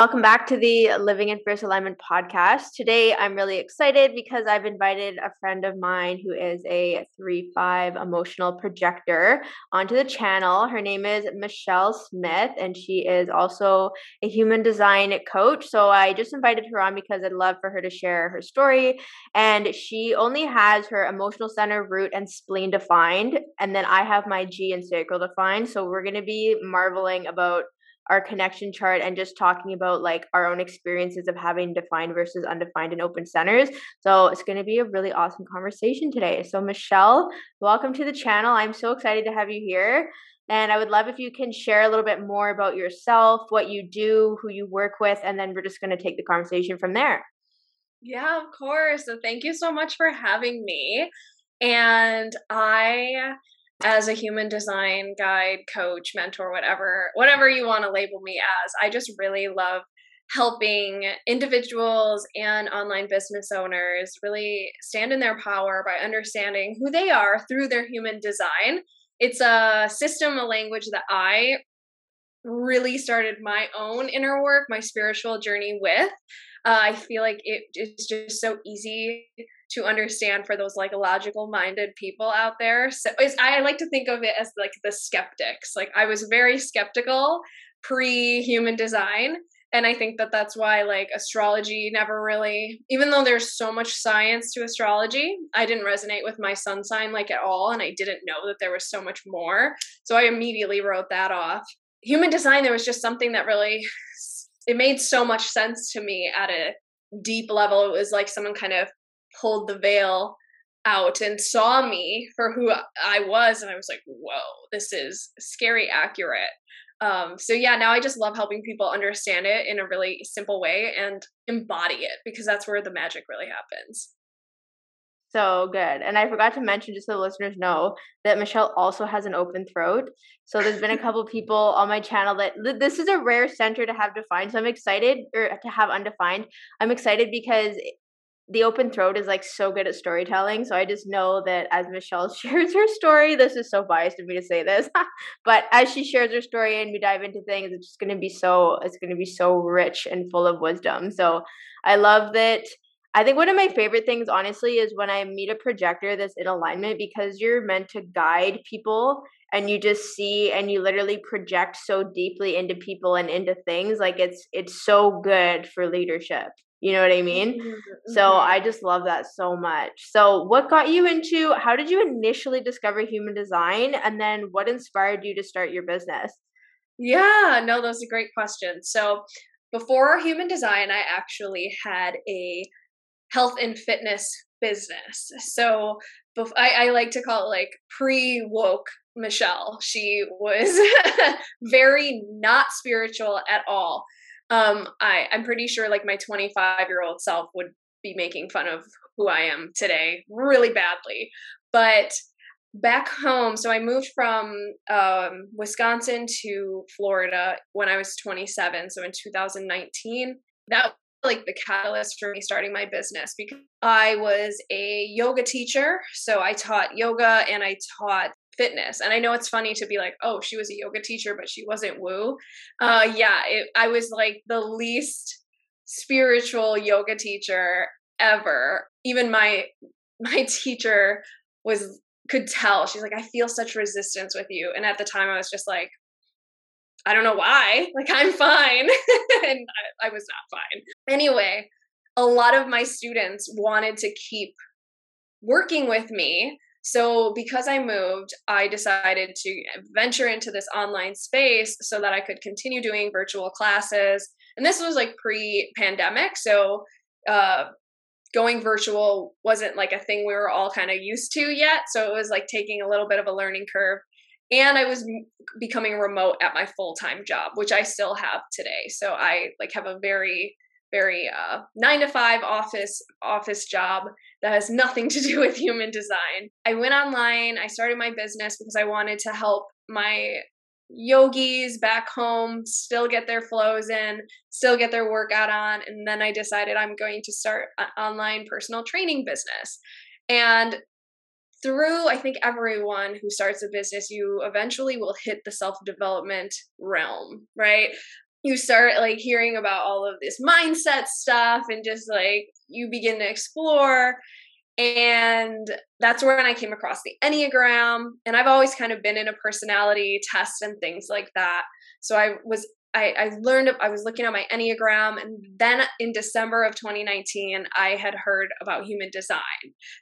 [0.00, 2.66] Welcome back to the Living in Fierce Alignment podcast.
[2.76, 7.50] Today, I'm really excited because I've invited a friend of mine who is a 3
[7.52, 9.42] 5 emotional projector
[9.72, 10.68] onto the channel.
[10.68, 13.90] Her name is Michelle Smith, and she is also
[14.22, 15.66] a human design coach.
[15.66, 19.00] So, I just invited her on because I'd love for her to share her story.
[19.34, 23.40] And she only has her emotional center, root, and spleen defined.
[23.58, 25.68] And then I have my G and sacral defined.
[25.68, 27.64] So, we're going to be marveling about
[28.08, 32.44] our connection chart and just talking about like our own experiences of having defined versus
[32.44, 33.68] undefined and open centers.
[34.00, 36.42] So it's going to be a really awesome conversation today.
[36.42, 38.52] So Michelle, welcome to the channel.
[38.52, 40.10] I'm so excited to have you here.
[40.48, 43.68] And I would love if you can share a little bit more about yourself, what
[43.68, 46.78] you do, who you work with, and then we're just going to take the conversation
[46.78, 47.22] from there.
[48.00, 49.04] Yeah, of course.
[49.04, 51.10] So thank you so much for having me.
[51.60, 53.34] And I
[53.82, 58.72] as a human design guide, coach, mentor, whatever, whatever you want to label me as.
[58.82, 59.82] I just really love
[60.30, 67.08] helping individuals and online business owners really stand in their power by understanding who they
[67.08, 68.82] are through their human design.
[69.20, 71.58] It's a system, a language that I
[72.44, 76.10] really started my own inner work, my spiritual journey with.
[76.64, 79.26] Uh, I feel like it is just so easy
[79.70, 82.90] to understand for those like logical minded people out there.
[82.90, 85.72] So I like to think of it as like the skeptics.
[85.76, 87.40] Like I was very skeptical
[87.82, 89.36] pre human design.
[89.70, 93.92] And I think that that's why like astrology never really, even though there's so much
[93.92, 97.70] science to astrology, I didn't resonate with my sun sign like at all.
[97.70, 99.74] And I didn't know that there was so much more.
[100.04, 101.64] So I immediately wrote that off.
[102.02, 103.82] Human design, there was just something that really,
[104.66, 106.72] it made so much sense to me at a
[107.22, 107.84] deep level.
[107.84, 108.88] It was like someone kind of
[109.40, 110.36] pulled the veil
[110.84, 113.62] out and saw me for who I was.
[113.62, 114.40] And I was like, whoa,
[114.72, 116.50] this is scary accurate.
[117.00, 120.60] Um, so yeah, now I just love helping people understand it in a really simple
[120.60, 124.10] way and embody it because that's where the magic really happens.
[125.30, 125.78] So good.
[125.78, 127.94] And I forgot to mention, just so the listeners know,
[128.24, 130.08] that Michelle also has an open throat.
[130.46, 133.84] So there's been a couple people on my channel that this is a rare center
[133.84, 134.52] to have defined.
[134.52, 136.46] So I'm excited, or to have undefined.
[136.80, 137.76] I'm excited because
[138.50, 140.64] the open throat is like so good at storytelling.
[140.64, 144.26] So I just know that as Michelle shares her story, this is so biased of
[144.26, 144.88] me to say this,
[145.44, 148.18] but as she shares her story and we dive into things, it's just going to
[148.18, 151.10] be so it's going to be so rich and full of wisdom.
[151.10, 151.42] So
[151.84, 152.64] I love that.
[153.14, 156.34] I think one of my favorite things, honestly, is when I meet a projector that's
[156.36, 159.22] in alignment because you're meant to guide people
[159.52, 163.98] and you just see and you literally project so deeply into people and into things.
[163.98, 166.48] Like it's it's so good for leadership.
[166.80, 167.60] You know what I mean?
[167.60, 168.12] Mm-hmm.
[168.12, 168.50] So mm-hmm.
[168.50, 169.90] I just love that so much.
[169.96, 173.94] So, what got you into how did you initially discover human design?
[173.94, 176.32] And then what inspired you to start your business?
[176.98, 178.82] Yeah, no, that's a great question.
[178.82, 179.22] So,
[179.72, 182.64] before human design, I actually had a
[183.32, 185.32] health and fitness business.
[185.38, 185.98] So,
[186.56, 189.78] I, I like to call it like pre woke Michelle.
[189.80, 190.78] She was
[191.62, 194.04] very not spiritual at all
[194.50, 197.68] um i i'm pretty sure like my 25 year old self would
[198.02, 198.84] be making fun of
[199.16, 201.30] who i am today really badly
[201.72, 202.12] but
[202.74, 204.54] back home so i moved from
[204.90, 210.36] um, wisconsin to florida when i was 27 so in 2019
[210.68, 210.92] that
[211.24, 216.00] like the catalyst for me starting my business because I was a yoga teacher.
[216.14, 219.00] So I taught yoga and I taught fitness.
[219.00, 221.48] And I know it's funny to be like, oh, she was a yoga teacher, but
[221.48, 222.36] she wasn't woo.
[222.80, 225.44] Uh, yeah, it, I was like the least
[225.86, 227.86] spiritual yoga teacher
[228.18, 228.88] ever.
[229.04, 229.66] Even my
[230.20, 231.22] my teacher
[231.64, 232.86] was could tell.
[232.86, 234.72] She's like, I feel such resistance with you.
[234.76, 235.90] And at the time, I was just like,
[237.06, 237.90] I don't know why.
[237.94, 238.88] Like, I'm fine.
[239.46, 239.66] and
[240.02, 240.82] I, I was not fine.
[241.08, 241.70] Anyway,
[242.16, 244.54] a lot of my students wanted to keep
[245.40, 246.58] working with me
[246.90, 249.62] so, because I moved, I decided to
[249.94, 254.26] venture into this online space so that I could continue doing virtual classes.
[254.56, 256.38] And this was like pre pandemic.
[256.38, 256.84] So,
[257.28, 257.64] uh,
[258.32, 261.82] going virtual wasn't like a thing we were all kind of used to yet.
[261.92, 263.98] So, it was like taking a little bit of a learning curve.
[264.50, 265.04] And I was
[265.60, 268.88] becoming remote at my full time job, which I still have today.
[268.88, 270.56] So, I like have a very
[270.90, 274.04] very uh, nine to five office office job
[274.42, 276.50] that has nothing to do with human design.
[276.66, 277.58] I went online.
[277.58, 280.40] I started my business because I wanted to help my
[280.90, 284.20] yogis back home still get their flows in,
[284.50, 285.80] still get their workout on.
[285.86, 289.80] And then I decided I'm going to start an online personal training business.
[290.28, 290.76] And
[291.62, 296.54] through, I think, everyone who starts a business, you eventually will hit the self development
[296.78, 297.88] realm, right?
[298.42, 303.18] You start like hearing about all of this mindset stuff and just like you begin
[303.18, 304.16] to explore
[304.78, 305.66] and
[305.98, 308.12] that's when I came across the Enneagram.
[308.24, 311.62] And I've always kind of been in a personality test and things like that.
[312.00, 316.12] So I was I, I learned I was looking at my Enneagram and then in
[316.12, 319.40] December of 2019 I had heard about human design.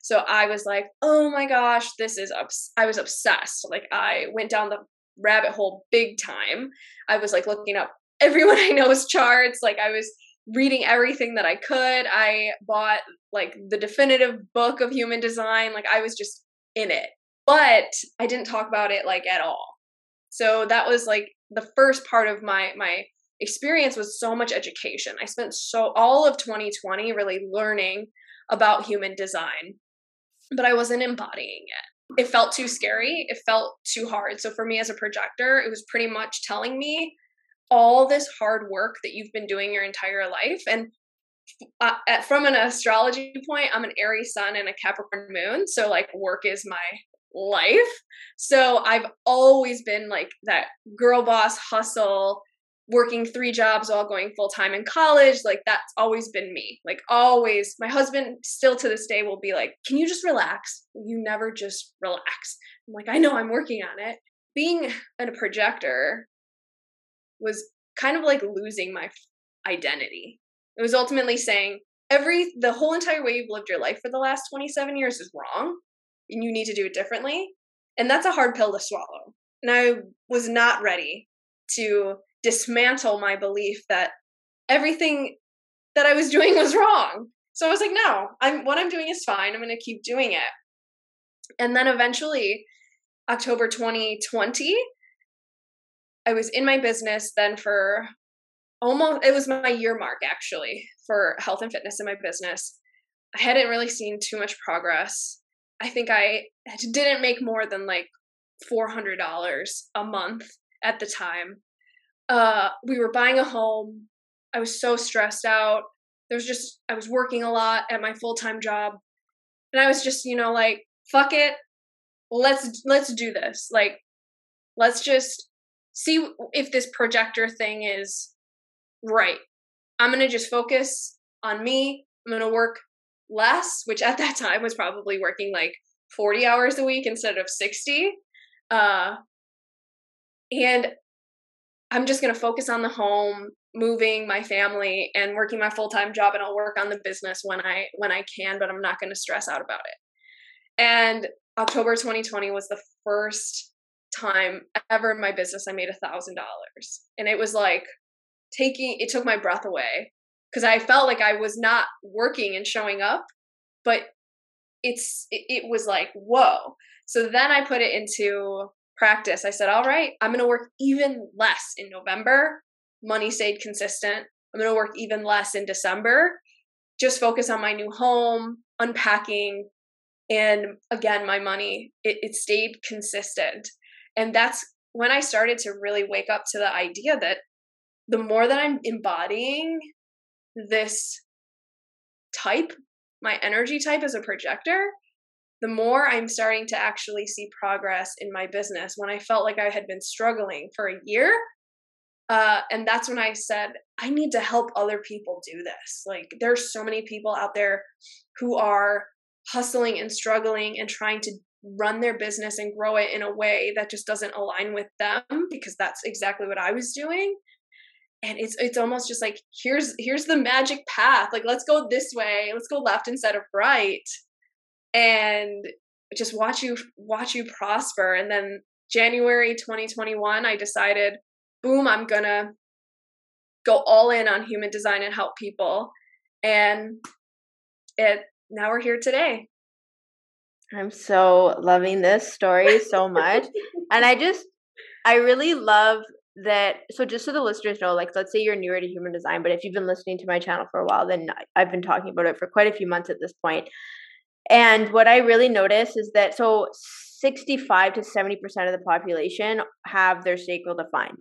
[0.03, 2.33] So I was like, oh my gosh, this is
[2.77, 3.67] I was obsessed.
[3.71, 4.79] Like I went down the
[5.19, 6.69] rabbit hole big time.
[7.09, 9.61] I was like looking up everyone I know's charts.
[9.63, 10.11] Like I was
[10.55, 12.07] reading everything that I could.
[12.07, 13.01] I bought
[13.33, 15.75] like the definitive book of human design.
[15.75, 17.09] Like I was just in it.
[17.47, 19.67] But I didn't talk about it like at all.
[20.31, 23.05] So that was like the first part of my my
[23.41, 25.15] experience was so much education.
[25.21, 28.07] I spent so all of 2020 really learning
[28.51, 29.75] about human design,
[30.57, 32.21] but I wasn't embodying it.
[32.23, 33.27] It felt too scary.
[33.29, 34.41] It felt too hard.
[34.41, 37.15] So for me as a projector, it was pretty much telling me
[37.71, 40.89] all this hard work that you've been doing your entire life and
[41.81, 46.09] uh, from an astrology point i'm an aries sun and a capricorn moon so like
[46.15, 46.77] work is my
[47.37, 48.03] life.
[48.37, 50.67] So i've always been like that
[50.97, 52.43] girl boss hustle
[52.89, 56.81] working three jobs while going full time in college like that's always been me.
[56.85, 60.85] Like always my husband still to this day will be like can you just relax?
[60.95, 62.59] You never just relax.
[62.89, 64.19] I'm like i know i'm working on it.
[64.55, 66.27] Being a projector
[67.41, 67.65] was
[67.99, 69.09] kind of like losing my
[69.67, 70.41] identity.
[70.77, 71.81] It was ultimately saying
[72.11, 75.33] every the whole entire way you've lived your life for the last 27 years is
[75.35, 75.77] wrong
[76.31, 77.49] and you need to do it differently.
[77.99, 79.33] And that's a hard pill to swallow.
[79.63, 79.95] And I
[80.29, 81.29] was not ready
[81.77, 84.11] to dismantle my belief that
[84.69, 85.37] everything
[85.95, 87.29] that I was doing was wrong.
[87.53, 89.55] So I was like, no, I'm what I'm doing is fine.
[89.55, 91.59] I'm going to keep doing it.
[91.59, 92.65] And then eventually
[93.29, 94.77] October 2020,
[96.27, 98.09] I was in my business then for
[98.83, 102.79] almost it was my year mark actually for health and fitness in my business.
[103.35, 105.41] I hadn't really seen too much progress.
[105.81, 106.45] I think I
[106.93, 108.09] didn't make more than like
[108.71, 109.17] $400
[109.95, 110.45] a month
[110.83, 111.57] at the time.
[112.29, 114.09] Uh, we were buying a home.
[114.55, 115.83] I was so stressed out.
[116.29, 118.95] There was just, I was working a lot at my full time job.
[119.73, 121.55] And I was just, you know, like, fuck it.
[122.31, 123.69] Let's, let's do this.
[123.71, 123.99] Like,
[124.77, 125.49] let's just
[125.97, 128.35] see if this projector thing is
[129.03, 129.39] right.
[129.99, 132.05] I'm going to just focus on me.
[132.27, 132.77] I'm going to work
[133.31, 135.73] less, which at that time was probably working like
[136.15, 138.13] 40 hours a week instead of 60.
[138.71, 139.15] Uh,
[140.53, 140.89] and
[141.91, 146.13] I'm just going to focus on the home, moving my family and working my full-time
[146.13, 149.01] job and I'll work on the business when I when I can, but I'm not
[149.01, 150.83] going to stress out about it.
[150.83, 153.73] And October 2020 was the first
[154.15, 157.03] time ever in my business I made a thousand dollars.
[157.19, 157.85] And it was like
[158.57, 160.13] taking it took my breath away
[160.51, 163.25] because I felt like I was not working and showing up,
[163.85, 164.03] but
[164.83, 166.77] it's it, it was like, whoa.
[167.07, 169.45] So then I put it into practice.
[169.45, 172.63] I said, all right, I'm gonna work even less in November.
[173.03, 174.27] Money stayed consistent.
[174.55, 176.41] I'm gonna work even less in December.
[176.99, 179.69] Just focus on my new home, unpacking,
[180.31, 183.69] and again my money it, it stayed consistent
[184.17, 187.39] and that's when I started to really wake up to the idea that
[188.09, 189.79] the more that I'm embodying
[190.71, 191.21] this
[192.35, 192.73] type,
[193.23, 194.91] my energy type as a projector,
[195.63, 199.59] the more I'm starting to actually see progress in my business when I felt like
[199.59, 201.33] I had been struggling for a year.
[202.29, 206.03] Uh, and that's when I said, I need to help other people do this.
[206.07, 207.83] Like, there's so many people out there
[208.39, 209.05] who are
[209.49, 211.33] hustling and struggling and trying to
[211.79, 215.23] run their business and grow it in a way that just doesn't align with them
[215.51, 217.37] because that's exactly what I was doing.
[218.23, 221.31] And it's it's almost just like here's here's the magic path.
[221.33, 222.51] Like let's go this way.
[222.53, 224.09] Let's go left instead of right.
[224.95, 225.65] And
[226.17, 228.15] just watch you watch you prosper.
[228.15, 231.15] And then January 2021 I decided
[231.63, 232.51] boom I'm going to
[233.65, 235.91] go all in on human design and help people.
[236.43, 236.97] And
[237.99, 238.21] it
[238.51, 239.49] now we're here today
[240.75, 243.47] I'm so loving this story so much.
[243.91, 244.45] and I just,
[245.05, 246.03] I really love
[246.45, 249.43] that so just so the listeners know, like let's say you're newer to human design,
[249.43, 252.11] but if you've been listening to my channel for a while, then I've been talking
[252.11, 253.69] about it for quite a few months at this point.
[254.51, 256.69] And what I really notice is that so
[257.21, 261.17] 65 to 70% of the population have their sacral defined,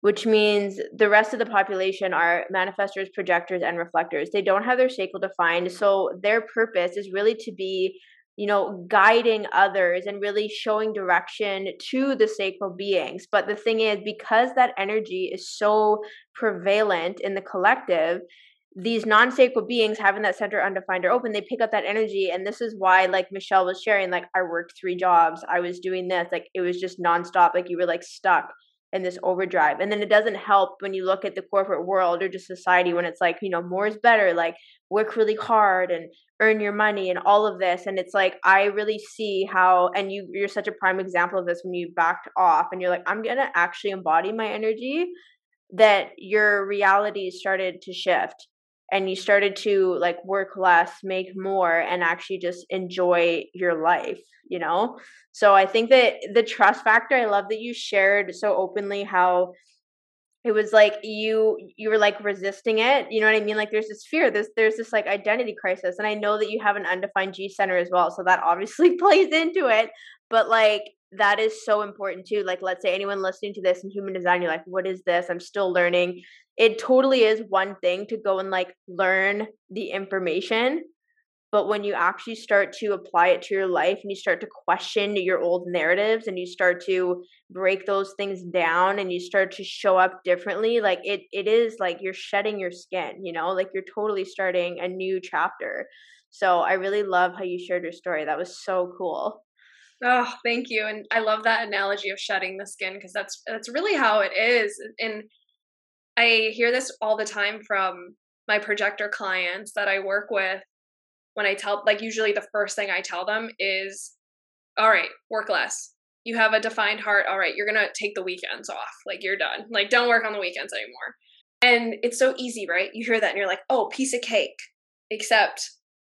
[0.00, 4.30] which means the rest of the population are manifestors, projectors, and reflectors.
[4.32, 5.72] They don't have their sacral defined.
[5.72, 7.98] So their purpose is really to be
[8.36, 13.26] you know, guiding others and really showing direction to the sacral beings.
[13.30, 16.02] But the thing is, because that energy is so
[16.34, 18.20] prevalent in the collective,
[18.76, 22.30] these non-sacral beings having that center undefined or open they pick up that energy.
[22.32, 25.44] And this is why like michelle was sharing like i worked three jobs.
[25.48, 26.28] I was doing this.
[26.30, 27.52] Like it was just nonstop.
[27.54, 28.52] Like you were like stuck
[28.92, 32.22] in this overdrive and then it doesn't help when you look at the corporate world
[32.22, 34.56] or just society when it's like you know more is better like
[34.90, 38.64] work really hard and earn your money and all of this and it's like i
[38.64, 42.28] really see how and you you're such a prime example of this when you backed
[42.36, 45.06] off and you're like i'm gonna actually embody my energy
[45.72, 48.48] that your reality started to shift
[48.92, 54.20] and you started to like work less make more and actually just enjoy your life
[54.50, 54.98] you know?
[55.32, 59.52] So i think that the trust factor i love that you shared so openly how
[60.42, 63.56] it was like you you were like resisting it you know what i mean?
[63.56, 66.60] Like there's this fear there's there's this like identity crisis and i know that you
[66.62, 69.90] have an undefined g center as well so that obviously plays into it
[70.28, 70.82] but like
[71.12, 74.42] that is so important too like let's say anyone listening to this in human design
[74.42, 75.26] you're like what is this?
[75.28, 76.22] I'm still learning.
[76.56, 80.84] It totally is one thing to go and like learn the information
[81.52, 84.46] but when you actually start to apply it to your life and you start to
[84.66, 89.50] question your old narratives and you start to break those things down and you start
[89.52, 93.50] to show up differently like it it is like you're shedding your skin you know?
[93.50, 95.88] Like you're totally starting a new chapter.
[96.30, 98.24] So i really love how you shared your story.
[98.24, 99.42] That was so cool
[100.04, 103.68] oh thank you and i love that analogy of shedding the skin because that's that's
[103.68, 105.24] really how it is and
[106.16, 108.14] i hear this all the time from
[108.48, 110.62] my projector clients that i work with
[111.34, 114.12] when I tell, like, usually the first thing I tell them is,
[114.78, 115.94] all right, work less.
[116.24, 117.26] You have a defined heart.
[117.28, 118.92] All right, you're going to take the weekends off.
[119.06, 119.64] Like, you're done.
[119.70, 121.14] Like, don't work on the weekends anymore.
[121.62, 122.90] And it's so easy, right?
[122.92, 124.58] You hear that and you're like, oh, piece of cake.
[125.10, 125.62] Except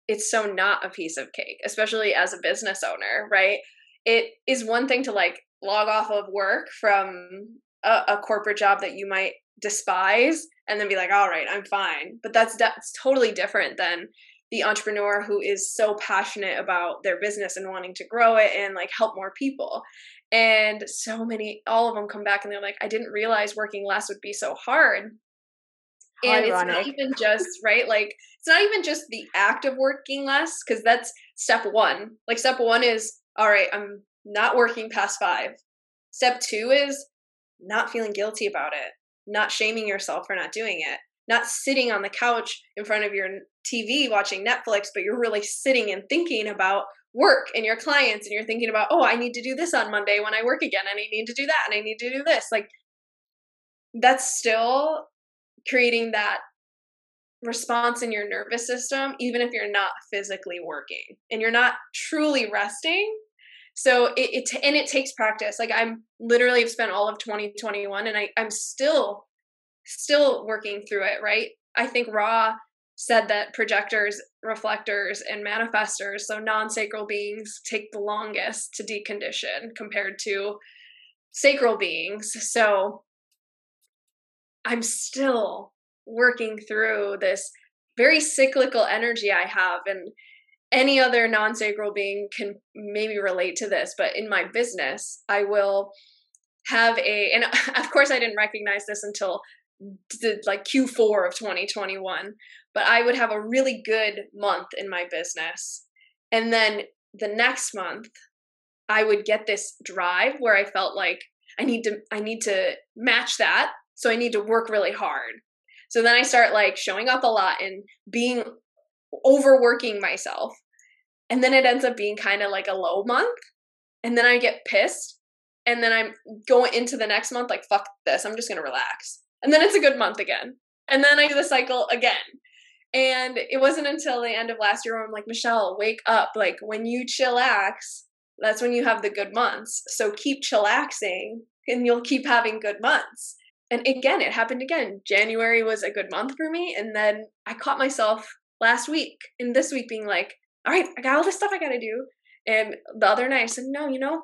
[0.09, 3.59] it's so not a piece of cake, especially as a business owner, right?
[4.05, 7.29] It is one thing to like log off of work from
[7.85, 11.65] a, a corporate job that you might despise and then be like, all right, I'm
[11.65, 12.19] fine.
[12.23, 14.09] But that's that's totally different than
[14.51, 18.75] the entrepreneur who is so passionate about their business and wanting to grow it and
[18.75, 19.83] like help more people.
[20.31, 23.87] And so many, all of them come back and they're like, I didn't realize working
[23.87, 25.13] less would be so hard.
[26.25, 30.25] and it's not even just right like it's not even just the act of working
[30.25, 35.19] less because that's step one like step one is all right i'm not working past
[35.19, 35.51] five
[36.11, 37.07] step two is
[37.61, 38.93] not feeling guilty about it
[39.27, 40.99] not shaming yourself for not doing it
[41.29, 43.29] not sitting on the couch in front of your
[43.65, 48.35] TV watching Netflix, but you're really sitting and thinking about work and your clients and
[48.35, 50.83] you're thinking about, oh, I need to do this on Monday when I work again
[50.91, 52.47] and I need to do that and I need to do this.
[52.53, 52.69] Like
[53.95, 55.07] that's still
[55.69, 56.39] creating that
[57.43, 62.51] response in your nervous system, even if you're not physically working and you're not truly
[62.51, 63.15] resting.
[63.75, 65.57] So it, it and it takes practice.
[65.59, 69.27] Like I'm literally have spent all of 2021 and I, I'm still
[69.85, 71.51] still working through it, right?
[71.77, 72.55] I think Ra
[72.97, 79.75] said that projectors, reflectors, and manifestors, so non sacral beings, take the longest to decondition
[79.77, 80.59] compared to
[81.33, 82.33] sacral beings.
[82.53, 83.03] So
[84.65, 85.73] I'm still
[86.07, 87.51] working through this
[87.97, 89.81] very cyclical energy I have.
[89.87, 90.11] And
[90.75, 95.45] any other non sacral being can maybe relate to this, but in my business, I
[95.45, 95.93] will
[96.67, 97.45] have a, and
[97.77, 99.41] of course, I didn't recognize this until
[100.21, 102.35] the like Q4 of 2021,
[102.75, 105.87] but I would have a really good month in my business.
[106.33, 108.09] And then the next month,
[108.89, 111.21] I would get this drive where I felt like
[111.59, 115.35] I need to I need to match that, so I need to work really hard.
[115.89, 118.43] So then I start like showing up a lot and being
[119.25, 120.55] overworking myself.
[121.35, 123.39] And then it ends up being kind of like a low month.
[124.05, 125.19] And then I get pissed.
[125.67, 126.15] And then I'm
[126.47, 129.61] going into the next month like fuck this, I'm just going to relax and then
[129.61, 130.57] it's a good month again.
[130.89, 132.15] And then I do the cycle again.
[132.95, 136.31] And it wasn't until the end of last year where I'm like, Michelle, wake up.
[136.35, 138.05] Like when you chillax,
[138.39, 139.83] that's when you have the good months.
[139.89, 143.37] So keep chillaxing and you'll keep having good months.
[143.71, 145.01] And again, it happened again.
[145.07, 146.75] January was a good month for me.
[146.79, 148.27] And then I caught myself
[148.61, 150.35] last week and this week being like,
[150.67, 152.07] all right, I got all this stuff I got to do.
[152.47, 154.23] And the other night I said, no, you know,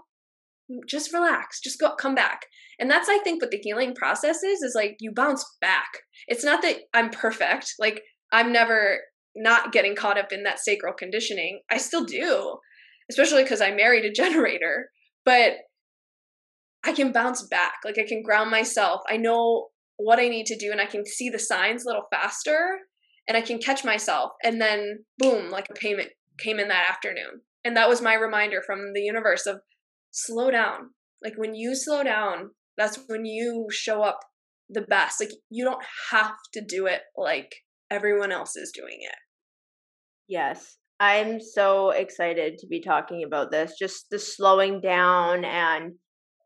[0.70, 2.47] mm, just relax, just go come back.
[2.78, 5.88] And that's I think what the healing process is is like you bounce back.
[6.26, 7.75] It's not that I'm perfect.
[7.78, 9.00] Like I'm never
[9.37, 11.61] not getting caught up in that sacral conditioning.
[11.70, 12.56] I still do,
[13.11, 14.90] especially because I married a generator.
[15.25, 15.52] But
[16.82, 17.75] I can bounce back.
[17.85, 19.02] Like I can ground myself.
[19.09, 19.68] I know
[19.99, 22.78] what I need to do and I can see the signs a little faster
[23.28, 24.32] and I can catch myself.
[24.42, 26.09] And then boom, like a payment
[26.40, 27.42] came in that afternoon.
[27.64, 29.61] And that was my reminder from the universe of
[30.11, 30.90] slow down.
[31.23, 34.20] Like when you slow down, that's when you show up
[34.68, 35.20] the best.
[35.20, 37.54] Like you don't have to do it like
[37.90, 39.16] everyone else is doing it.
[40.28, 40.76] Yes.
[41.00, 43.75] I'm so excited to be talking about this.
[43.78, 45.94] Just the slowing down and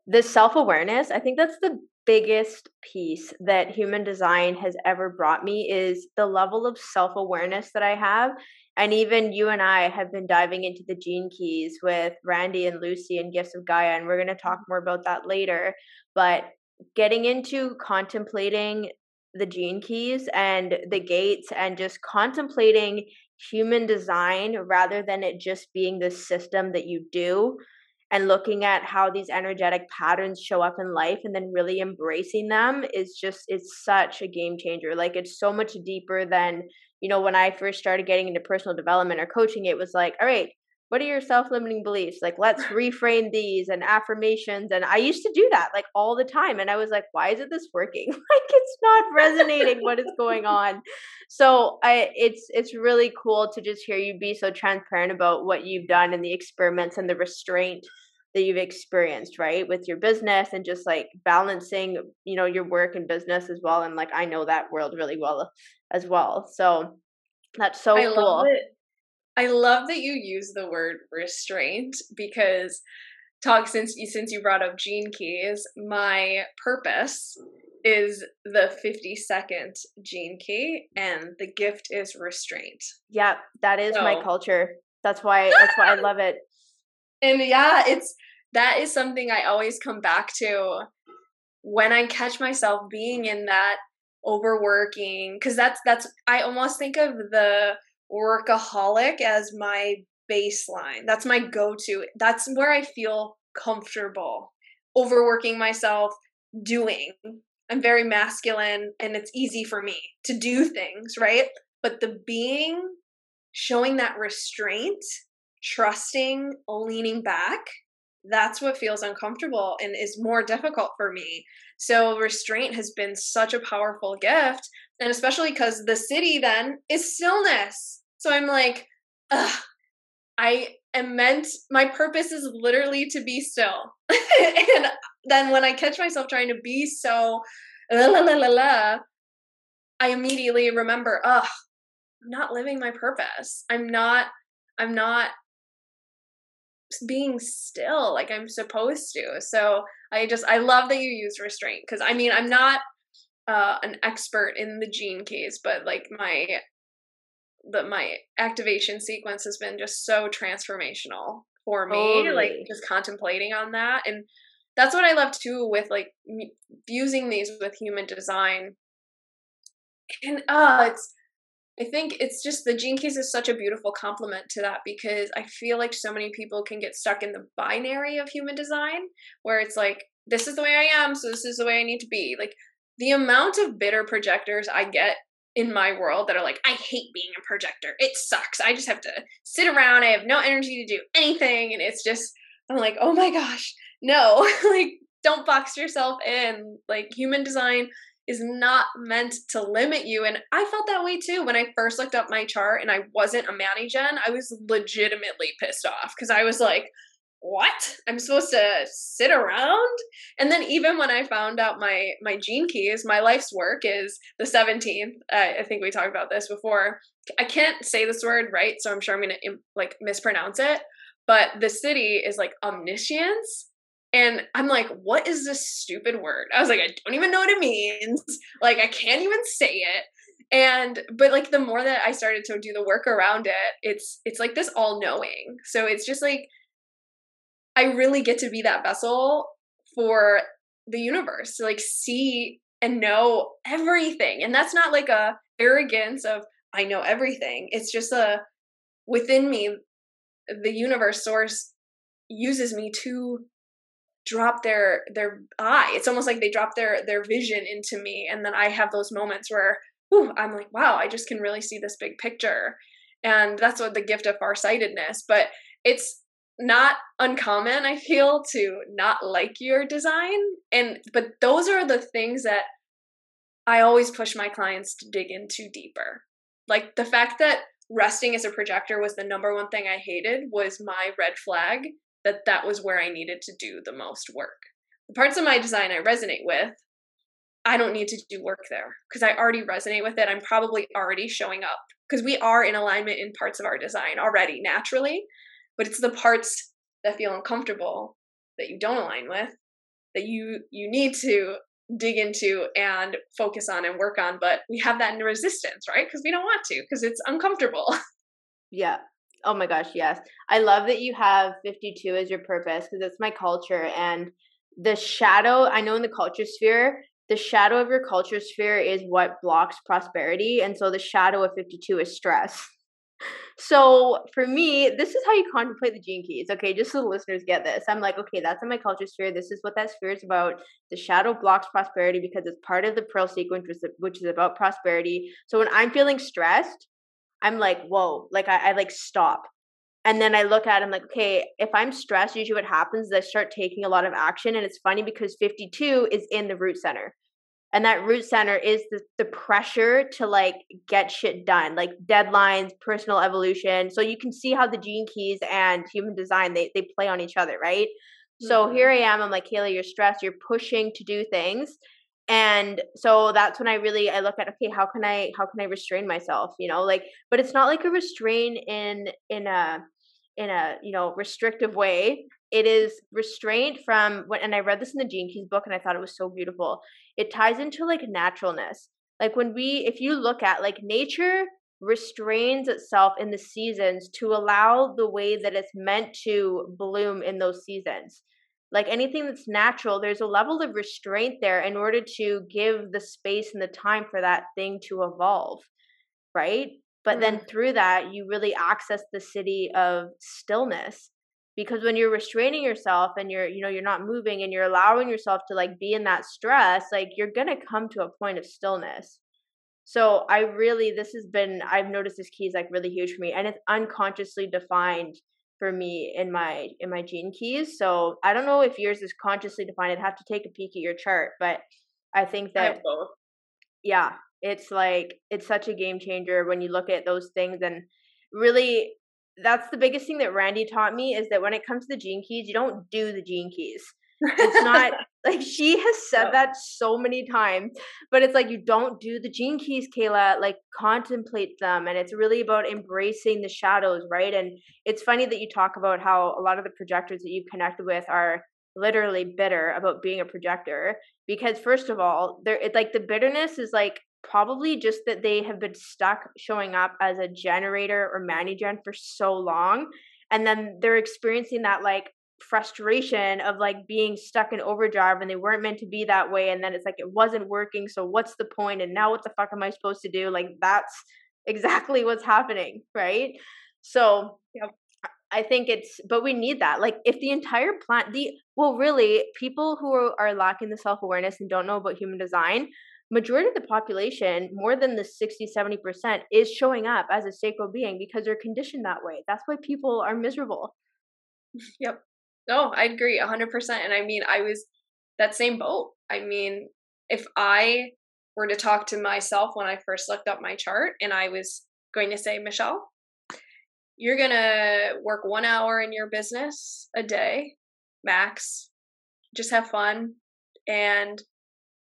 [0.07, 1.11] the self awareness.
[1.11, 6.25] I think that's the biggest piece that human design has ever brought me is the
[6.25, 8.31] level of self awareness that I have.
[8.77, 12.81] And even you and I have been diving into the gene keys with Randy and
[12.81, 15.73] Lucy and Gifts of Gaia, and we're going to talk more about that later.
[16.13, 16.45] But
[16.95, 18.89] getting into contemplating
[19.33, 23.05] the gene keys and the gates and just contemplating
[23.51, 27.57] human design rather than it just being the system that you do
[28.11, 32.47] and looking at how these energetic patterns show up in life and then really embracing
[32.47, 34.95] them is just it's such a game changer.
[34.95, 36.63] Like it's so much deeper than
[37.01, 40.15] you know when i first started getting into personal development or coaching it was like
[40.19, 40.49] all right
[40.89, 42.19] what are your self-limiting beliefs?
[42.21, 46.23] Like let's reframe these and affirmations and i used to do that like all the
[46.23, 48.07] time and i was like why isn't this working?
[48.11, 50.81] Like it's not resonating what is going on.
[51.29, 55.65] So i it's it's really cool to just hear you be so transparent about what
[55.65, 57.85] you've done and the experiments and the restraint
[58.33, 62.95] that you've experienced right with your business and just like balancing you know your work
[62.95, 65.49] and business as well and like i know that world really well
[65.91, 66.97] as well so
[67.57, 68.45] that's so I cool
[69.37, 72.81] I love that you use the word restraint because
[73.43, 77.37] talk since you since you brought up gene keys, my purpose
[77.83, 82.83] is the 52nd gene key and the gift is restraint.
[83.09, 84.01] Yep, that is so.
[84.01, 84.69] my culture.
[85.03, 86.37] That's why that's why I love it.
[87.21, 88.15] And yeah, it's
[88.53, 90.85] that is something I always come back to
[91.61, 93.77] when I catch myself being in that
[94.25, 97.75] overworking cuz that's that's I almost think of the
[98.11, 99.95] workaholic as my
[100.31, 101.05] baseline.
[101.05, 102.05] That's my go to.
[102.17, 104.51] That's where I feel comfortable
[104.95, 106.13] overworking myself,
[106.63, 107.11] doing.
[107.69, 111.47] I'm very masculine and it's easy for me to do things, right?
[111.81, 112.81] But the being,
[113.51, 115.03] showing that restraint,
[115.63, 117.59] trusting, leaning back,
[118.29, 121.43] that's what feels uncomfortable and is more difficult for me.
[121.77, 124.69] So, restraint has been such a powerful gift.
[124.99, 128.01] And especially because the siddhi then is stillness.
[128.17, 128.87] So I'm like,
[129.31, 129.59] ugh,
[130.37, 133.93] I am meant, my purpose is literally to be still.
[134.09, 134.87] and
[135.25, 137.41] then when I catch myself trying to be so,
[137.91, 138.97] la, la, la, la, la,
[139.99, 141.47] I immediately remember, ugh,
[142.23, 143.65] I'm not living my purpose.
[143.69, 144.27] I'm not,
[144.77, 145.29] I'm not
[147.07, 149.41] being still like I'm supposed to.
[149.41, 152.81] So I just, I love that you use restraint because I mean, I'm not
[153.47, 156.47] uh, an expert in the gene keys, but like my
[157.71, 162.35] the my activation sequence has been just so transformational for me totally.
[162.35, 164.23] like just contemplating on that and
[164.75, 166.09] that's what i love too with like
[166.87, 168.75] fusing these with human design
[170.23, 171.13] and uh it's
[171.79, 175.29] I think it's just the gene keys is such a beautiful complement to that because
[175.35, 179.01] I feel like so many people can get stuck in the binary of human design
[179.43, 181.83] where it's like, this is the way I am, so this is the way I
[181.83, 182.35] need to be.
[182.39, 182.53] Like
[182.97, 185.17] the amount of bitter projectors I get
[185.55, 187.93] in my world that are like, I hate being a projector.
[187.99, 188.59] It sucks.
[188.61, 189.11] I just have to
[189.43, 190.03] sit around.
[190.03, 191.73] I have no energy to do anything.
[191.73, 192.33] And it's just,
[192.69, 196.77] I'm like, oh my gosh, no, like, don't box yourself in.
[196.87, 197.89] Like, human design
[198.27, 200.25] is not meant to limit you.
[200.25, 201.43] And I felt that way too.
[201.43, 204.55] When I first looked up my chart and I wasn't a Manny Gen, I was
[204.67, 206.89] legitimately pissed off because I was like,
[207.41, 207.97] what?
[208.07, 209.97] I'm supposed to sit around?
[210.39, 214.19] And then even when i found out my my gene keys my life's work is
[214.39, 216.99] the 17th uh, i think we talked about this before.
[217.39, 219.35] I can't say this word right so i'm sure i'm gonna
[219.75, 220.81] like mispronounce it
[221.27, 223.69] but the siddhi is like omniscience
[224.15, 227.39] and i'm like what is this stupid word i was like i don't even know
[227.39, 228.23] what it means
[228.61, 230.03] like i can't even say it
[230.51, 234.21] and but like the more that i started to do the work around it it's
[234.25, 236.47] it's like this all knowing so it's just like
[237.75, 239.47] I really get to be that vessel
[239.93, 240.41] for
[240.87, 244.43] the universe to like see and know everything.
[244.43, 247.67] And that's not like a arrogance of I know everything.
[247.71, 248.41] It's just a
[249.07, 249.75] within me
[250.47, 251.73] the universe source
[252.29, 253.39] uses me to
[254.25, 255.91] drop their their eye.
[255.93, 259.11] It's almost like they drop their their vision into me, and then I have those
[259.11, 259.77] moments where
[260.09, 262.77] whew, I'm like, wow, I just can really see this big picture,
[263.23, 265.23] and that's what the gift of farsightedness.
[265.27, 265.47] But
[265.83, 266.21] it's
[266.59, 270.39] not uncommon, I feel, to not like your design,
[270.71, 272.63] and but those are the things that
[273.67, 276.23] I always push my clients to dig into deeper.
[276.67, 280.45] Like the fact that resting as a projector was the number one thing I hated
[280.51, 281.87] was my red flag
[282.25, 284.59] that that was where I needed to do the most work.
[285.07, 286.71] The parts of my design I resonate with,
[287.63, 290.27] I don't need to do work there because I already resonate with it.
[290.27, 294.19] I'm probably already showing up because we are in alignment in parts of our design
[294.19, 295.23] already naturally,
[295.77, 298.17] but it's the parts that feel uncomfortable
[298.57, 299.49] that you don't align with
[300.15, 301.55] that you you need to
[301.97, 306.07] dig into and focus on and work on but we have that in resistance right
[306.07, 307.85] because we don't want to because it's uncomfortable
[308.71, 308.97] yeah
[309.45, 310.19] Oh my gosh, yes.
[310.49, 313.83] I love that you have 52 as your purpose because it's my culture.
[313.95, 314.31] And
[314.77, 319.01] the shadow, I know in the culture sphere, the shadow of your culture sphere is
[319.07, 320.61] what blocks prosperity.
[320.61, 322.67] And so the shadow of 52 is stress.
[323.57, 326.49] So for me, this is how you contemplate the gene keys.
[326.51, 327.85] Okay, just so the listeners get this.
[327.87, 329.31] I'm like, okay, that's in my culture sphere.
[329.31, 330.55] This is what that sphere is about.
[330.91, 333.65] The shadow blocks prosperity because it's part of the pearl sequence,
[333.99, 335.31] which is about prosperity.
[335.47, 336.87] So when I'm feeling stressed,
[337.45, 339.43] I'm like, whoa, like I, I like stop.
[340.03, 343.13] And then I look at him like, okay, if I'm stressed, usually what happens is
[343.13, 344.55] I start taking a lot of action.
[344.55, 347.13] And it's funny because 52 is in the root center.
[347.71, 350.55] And that root center is the, the pressure to like
[350.87, 353.91] get shit done, like deadlines, personal evolution.
[353.91, 357.21] So you can see how the gene keys and human design they, they play on
[357.21, 357.87] each other, right?
[357.87, 358.47] Mm-hmm.
[358.47, 361.77] So here I am, I'm like, Kehla, you're stressed, you're pushing to do things
[362.27, 365.61] and so that's when i really i look at okay how can i how can
[365.61, 366.55] i restrain myself?
[366.59, 369.83] You know like but it's not like a restrain in in a
[370.37, 372.25] in a you know restrictive way.
[372.51, 375.75] It is restraint from when and i read this in the gene keys book and
[375.75, 376.81] i thought it was so beautiful.
[377.17, 378.89] It ties into like naturalness.
[379.19, 381.43] Like when we if you look at like nature
[381.81, 387.37] restrains itself in the seasons to allow the way that it's meant to bloom in
[387.37, 388.23] those seasons
[388.75, 392.99] like anything that's natural there's a level of restraint there in order to give the
[392.99, 395.59] space and the time for that thing to evolve
[396.35, 396.71] right
[397.05, 397.21] but mm-hmm.
[397.21, 401.09] then through that you really access the siddhi of stillness
[401.55, 405.09] because when you're restraining yourself and you're you know you're not moving and you're allowing
[405.09, 408.37] yourself to like be in that stress like you're going to come to a point
[408.37, 409.19] of stillness
[409.85, 413.21] so i really this has been i've noticed this key is like really huge for
[413.21, 415.15] me and it's unconsciously defined
[415.59, 417.77] for me in my in my gene keys.
[417.77, 419.93] So I don't know if yours is consciously defined.
[419.93, 421.59] I'd have to take a peek at your chart, but
[422.13, 422.81] I think that I
[423.83, 427.83] yeah, it's like it's such a game changer when you look at those things and
[428.31, 428.93] really
[429.43, 431.99] that's the biggest thing that Randy taught me is that when it comes to the
[431.99, 433.83] gene keys, you don't do the gene keys.
[434.21, 434.93] It's not
[435.25, 437.71] like she has said that so many times,
[438.11, 440.39] but it's like you don't do the gene keys, Kehla.
[440.39, 444.33] Like contemplate them, and it's really about embracing the shadows, right?
[444.33, 447.49] And it's funny that you talk about how a lot of the projectors that you've
[447.51, 448.43] connected with are
[448.75, 453.57] literally bitter about being a projector because first of all, they're it like the bitterness
[453.57, 458.19] is like probably just that they have been stuck showing up as a generator or
[458.19, 459.87] mani-gen for so long
[460.31, 465.35] and then they're experiencing that like frustration of like being stuck in overdrive and they
[465.35, 468.35] weren't meant to be that way and then it's like it wasn't working so what's
[468.37, 470.29] the point and now what the fuck am i supposed to do?
[470.29, 470.93] Like that's
[471.47, 473.31] exactly what's happening right?
[473.81, 474.71] So yep.
[475.31, 476.81] i think it's but we need that.
[476.81, 481.37] Like if the entire plant the well really people who are, are lacking the self-awareness
[481.39, 482.67] and don't know about human design
[483.11, 487.71] majority of the population more than the 60 70% is showing up as a sacral
[487.71, 489.23] being because they're conditioned that way.
[489.27, 490.75] That's why people are miserable.
[491.79, 492.01] Yep
[492.47, 493.69] no, I agree 100%.
[493.69, 494.65] And I mean, I was
[495.19, 495.91] that same boat.
[496.09, 496.69] I mean,
[497.09, 497.91] if I
[498.35, 501.65] were to talk to myself when I first looked up my chart and I was
[501.93, 502.89] going to say, Michelle,
[503.97, 507.53] you're going to work one hour in your business a day,
[508.03, 508.69] max,
[509.35, 510.13] just have fun
[510.67, 511.21] and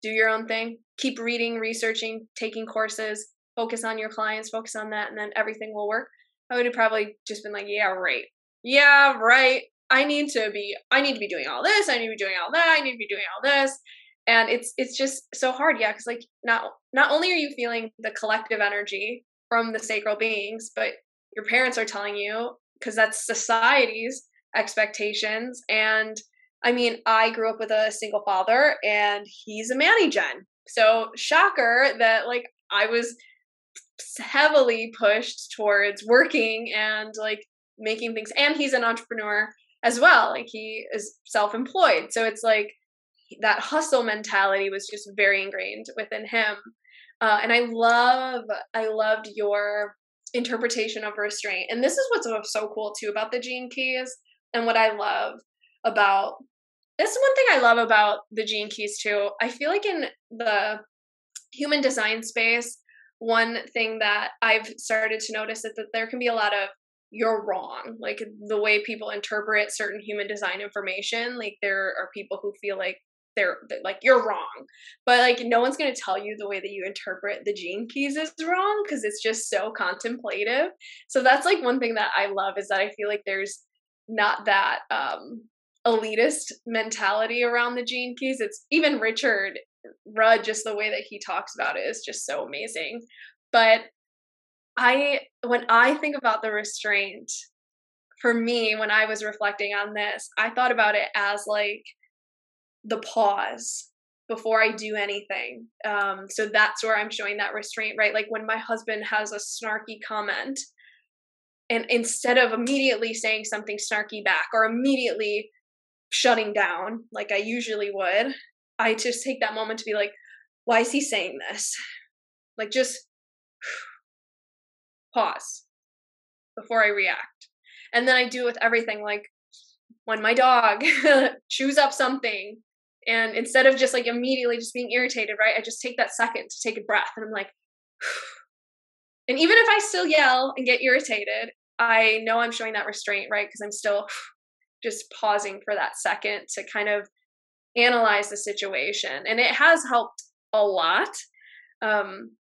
[0.04, 0.78] do your own thing.
[0.98, 5.74] Keep reading, researching, taking courses, focus on your clients, focus on that, and then everything
[5.74, 6.08] will work.
[6.52, 8.26] I would have probably just been like, yeah, right.
[8.64, 9.64] Yeah, right.
[9.90, 12.24] I need to be I need to be doing all this, I need to be
[12.24, 13.78] doing all that, I need to be doing all this.
[14.26, 17.92] And it's it's just so hard, yeah, because like not not only are you feeling
[18.00, 20.94] the collective energy from the sacral beings, but
[21.36, 24.24] your parents are telling you because that's society's
[24.56, 25.62] expectations.
[25.70, 26.16] And
[26.64, 30.46] I mean, I grew up with a single father and he's a manny gen.
[30.68, 33.16] So shocker that like I was
[34.20, 37.46] heavily pushed towards working and like
[37.78, 39.50] making things and he's an entrepreneur
[39.84, 40.30] as well.
[40.30, 42.08] Like he is self employed.
[42.12, 42.72] So it's like
[43.42, 46.56] that hustle mentality was just very ingrained within him.
[47.22, 48.44] Uh, and I love,
[48.74, 49.96] I loved your
[50.34, 51.68] interpretation of restraint.
[51.70, 54.14] And this is what's so cool too about the gene keys
[54.54, 55.36] and what I love
[55.86, 56.36] about
[56.98, 59.30] this one thing I love about the gene keys too.
[59.42, 60.80] I feel like in the
[61.52, 62.78] human design space,
[63.20, 66.70] one thing that I've started to notice is that there can be a lot of
[67.14, 67.96] you're wrong.
[68.00, 72.78] Like the way people interpret certain human design information, like there are people who feel
[72.78, 72.98] like
[73.36, 74.66] they're, like you're wrong.
[75.06, 77.88] But like no one's going to tell you the way that you interpret the gene
[77.88, 80.72] keys is wrong because it's just so contemplative.
[81.08, 83.60] So that's like one thing that I love is that I feel like there's
[84.10, 85.44] not that um
[85.86, 88.40] elitist mentality around the gene keys.
[88.40, 89.60] It's even Richard
[90.06, 93.02] Rudd, just the way that he talks about it is just so amazing.
[93.52, 93.82] But
[94.78, 97.32] I, when I think about the restraint,
[98.22, 101.84] for me, when I was reflecting on this, I thought about it as like
[102.84, 103.90] the pause
[104.30, 105.68] before I do anything.
[105.86, 108.14] Um, so that's where I'm showing that restraint, right?
[108.14, 110.60] Like when my husband has a snarky comment,
[111.70, 115.50] and instead of immediately saying something snarky back or immediately
[116.10, 118.34] shutting down like I usually would,
[118.80, 120.12] I just take that moment to be like,
[120.66, 121.76] why is he saying this?
[122.58, 123.00] Like, just
[125.14, 125.64] pause
[126.58, 127.50] before I react.
[127.94, 129.28] And then I do it with everything like
[130.06, 130.84] when my dog
[131.50, 132.58] chews up something,
[133.08, 136.50] and instead of just like immediately just being irritated, right, I just take that second
[136.50, 137.50] to take a breath and I'm like,
[139.28, 143.28] and even if I still yell and get irritated, I know I'm showing that restraint,
[143.32, 143.48] right?
[143.48, 144.08] Because I'm still
[144.84, 147.08] just pausing for that second to kind of
[147.76, 149.24] analyze the situation.
[149.28, 150.24] And it has helped
[150.54, 151.10] a lot.
[151.82, 152.32] Um,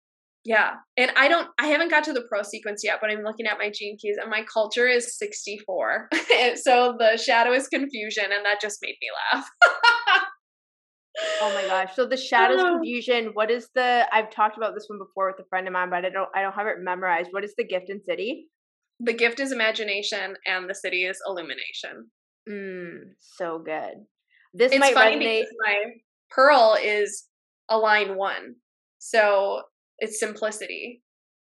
[0.44, 0.74] yeah.
[0.96, 3.58] And I don't, I haven't got to the pro sequence yet, but I'm looking at
[3.58, 6.08] my gene keys and my culture is 64.
[6.56, 9.48] so the shadow is confusion, and that just made me laugh.
[11.40, 11.94] oh my gosh.
[11.94, 13.30] So the shadow is confusion.
[13.34, 16.04] What is the, I've talked about this one before with a friend of mine, but
[16.04, 17.28] I don't, I don't have it memorized.
[17.30, 18.44] What is the gift in siddhi?
[18.98, 22.10] The gift is imagination and the siddhi is illumination.
[22.48, 23.94] Mm, so good.
[24.54, 25.44] This it's might funny resonate.
[25.60, 25.84] my
[26.30, 27.24] pearl is
[27.68, 28.56] a line one,
[28.98, 29.62] so
[30.02, 31.00] it's simplicity.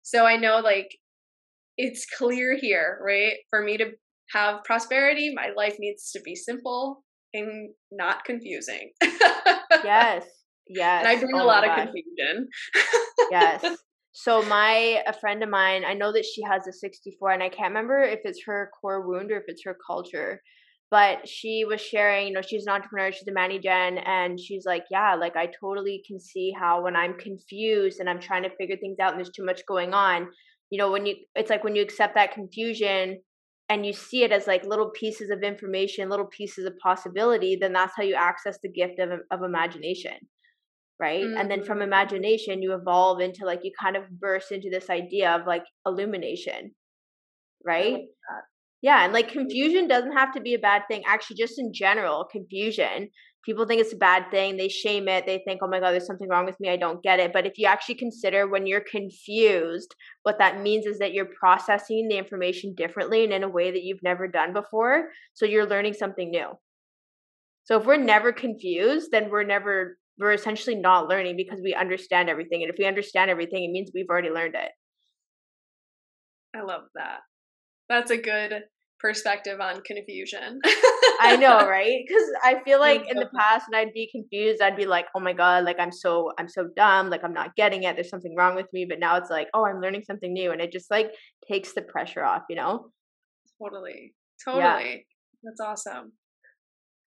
[0.02, 0.96] So I know like
[1.76, 3.34] it's clear here, right?
[3.50, 3.90] For me to
[4.32, 8.92] have prosperity, my life needs to be simple and not confusing.
[9.84, 10.24] yes.
[10.68, 11.04] Yes.
[11.04, 12.48] And I bring oh a lot of confusion.
[13.30, 13.64] yes.
[14.16, 17.48] So my a friend of mine, I know that she has a 64 and I
[17.48, 20.40] can't remember if it's her core wound or if it's her culture
[20.94, 24.64] but she was sharing, you know, she's an entrepreneur, she's a Manny Gen, and she's
[24.64, 28.56] like, yeah, like I totally can see how when I'm confused and I'm trying to
[28.56, 30.28] figure things out and there's too much going on,
[30.70, 33.20] you know, when you, it's like when you accept that confusion
[33.68, 37.72] and you see it as like little pieces of information, little pieces of possibility, then
[37.72, 40.14] that's how you access the gift of, of imagination.
[41.00, 41.24] Right.
[41.24, 41.38] Mm-hmm.
[41.40, 41.88] And then from mm-hmm.
[41.88, 46.70] imagination, you evolve into like, you kind of burst into this idea of like illumination.
[47.66, 48.02] Right.
[48.84, 49.38] Yeah, and like mm-hmm.
[49.38, 51.04] confusion doesn't have to be a bad thing.
[51.06, 53.08] Actually, just in general, confusion.
[53.42, 54.58] People think it's a bad thing.
[54.58, 55.24] They shame it.
[55.24, 56.68] They think, oh my God, there's something wrong with me.
[56.68, 57.32] I don't get it.
[57.32, 62.08] But if you actually consider when you're confused, what that means is that you're processing
[62.08, 65.04] the information differently and in a way that you've never done before.
[65.32, 66.48] So you're learning something new.
[67.64, 72.28] So if we're never confused, then we're never, we're essentially not learning because we understand
[72.28, 72.62] everything.
[72.62, 74.72] And if we understand everything, it means we've already learned it.
[76.54, 77.20] I love that.
[77.88, 78.64] That's a good
[79.04, 80.60] perspective on confusion.
[81.20, 82.02] I know, right?
[82.06, 85.20] Because I feel like in the past, when I'd be confused, I'd be like, "Oh
[85.20, 87.96] my god, like I'm so I'm so dumb, like I'm not getting it.
[87.96, 90.60] There's something wrong with me." But now it's like, "Oh, I'm learning something new," and
[90.62, 91.10] it just like
[91.46, 92.90] takes the pressure off, you know?
[93.62, 94.62] Totally, totally.
[94.62, 94.96] Yeah.
[95.42, 96.12] That's awesome.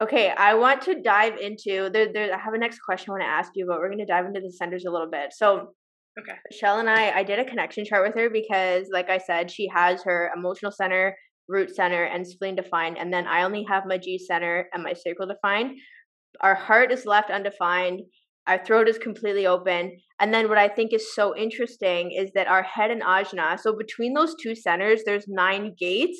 [0.04, 2.12] Okay, I want to dive into there.
[2.12, 4.06] There, I have a next question I want to ask you, but we're going to
[4.06, 5.32] dive into the centers a little bit.
[5.32, 5.70] So,
[6.18, 6.38] Okay.
[6.50, 9.68] Michelle and I, I did a connection chart with her because, like I said, she
[9.68, 11.16] has her emotional center,
[11.48, 12.98] root center, and spleen defined.
[12.98, 15.78] And then I only have my G center and my sacral defined.
[16.42, 18.02] Our heart is left undefined.
[18.48, 19.98] Our throat is completely open.
[20.20, 23.76] And then what I think is so interesting is that our head and ajna, so
[23.76, 26.20] between those two centers, there's nine gates.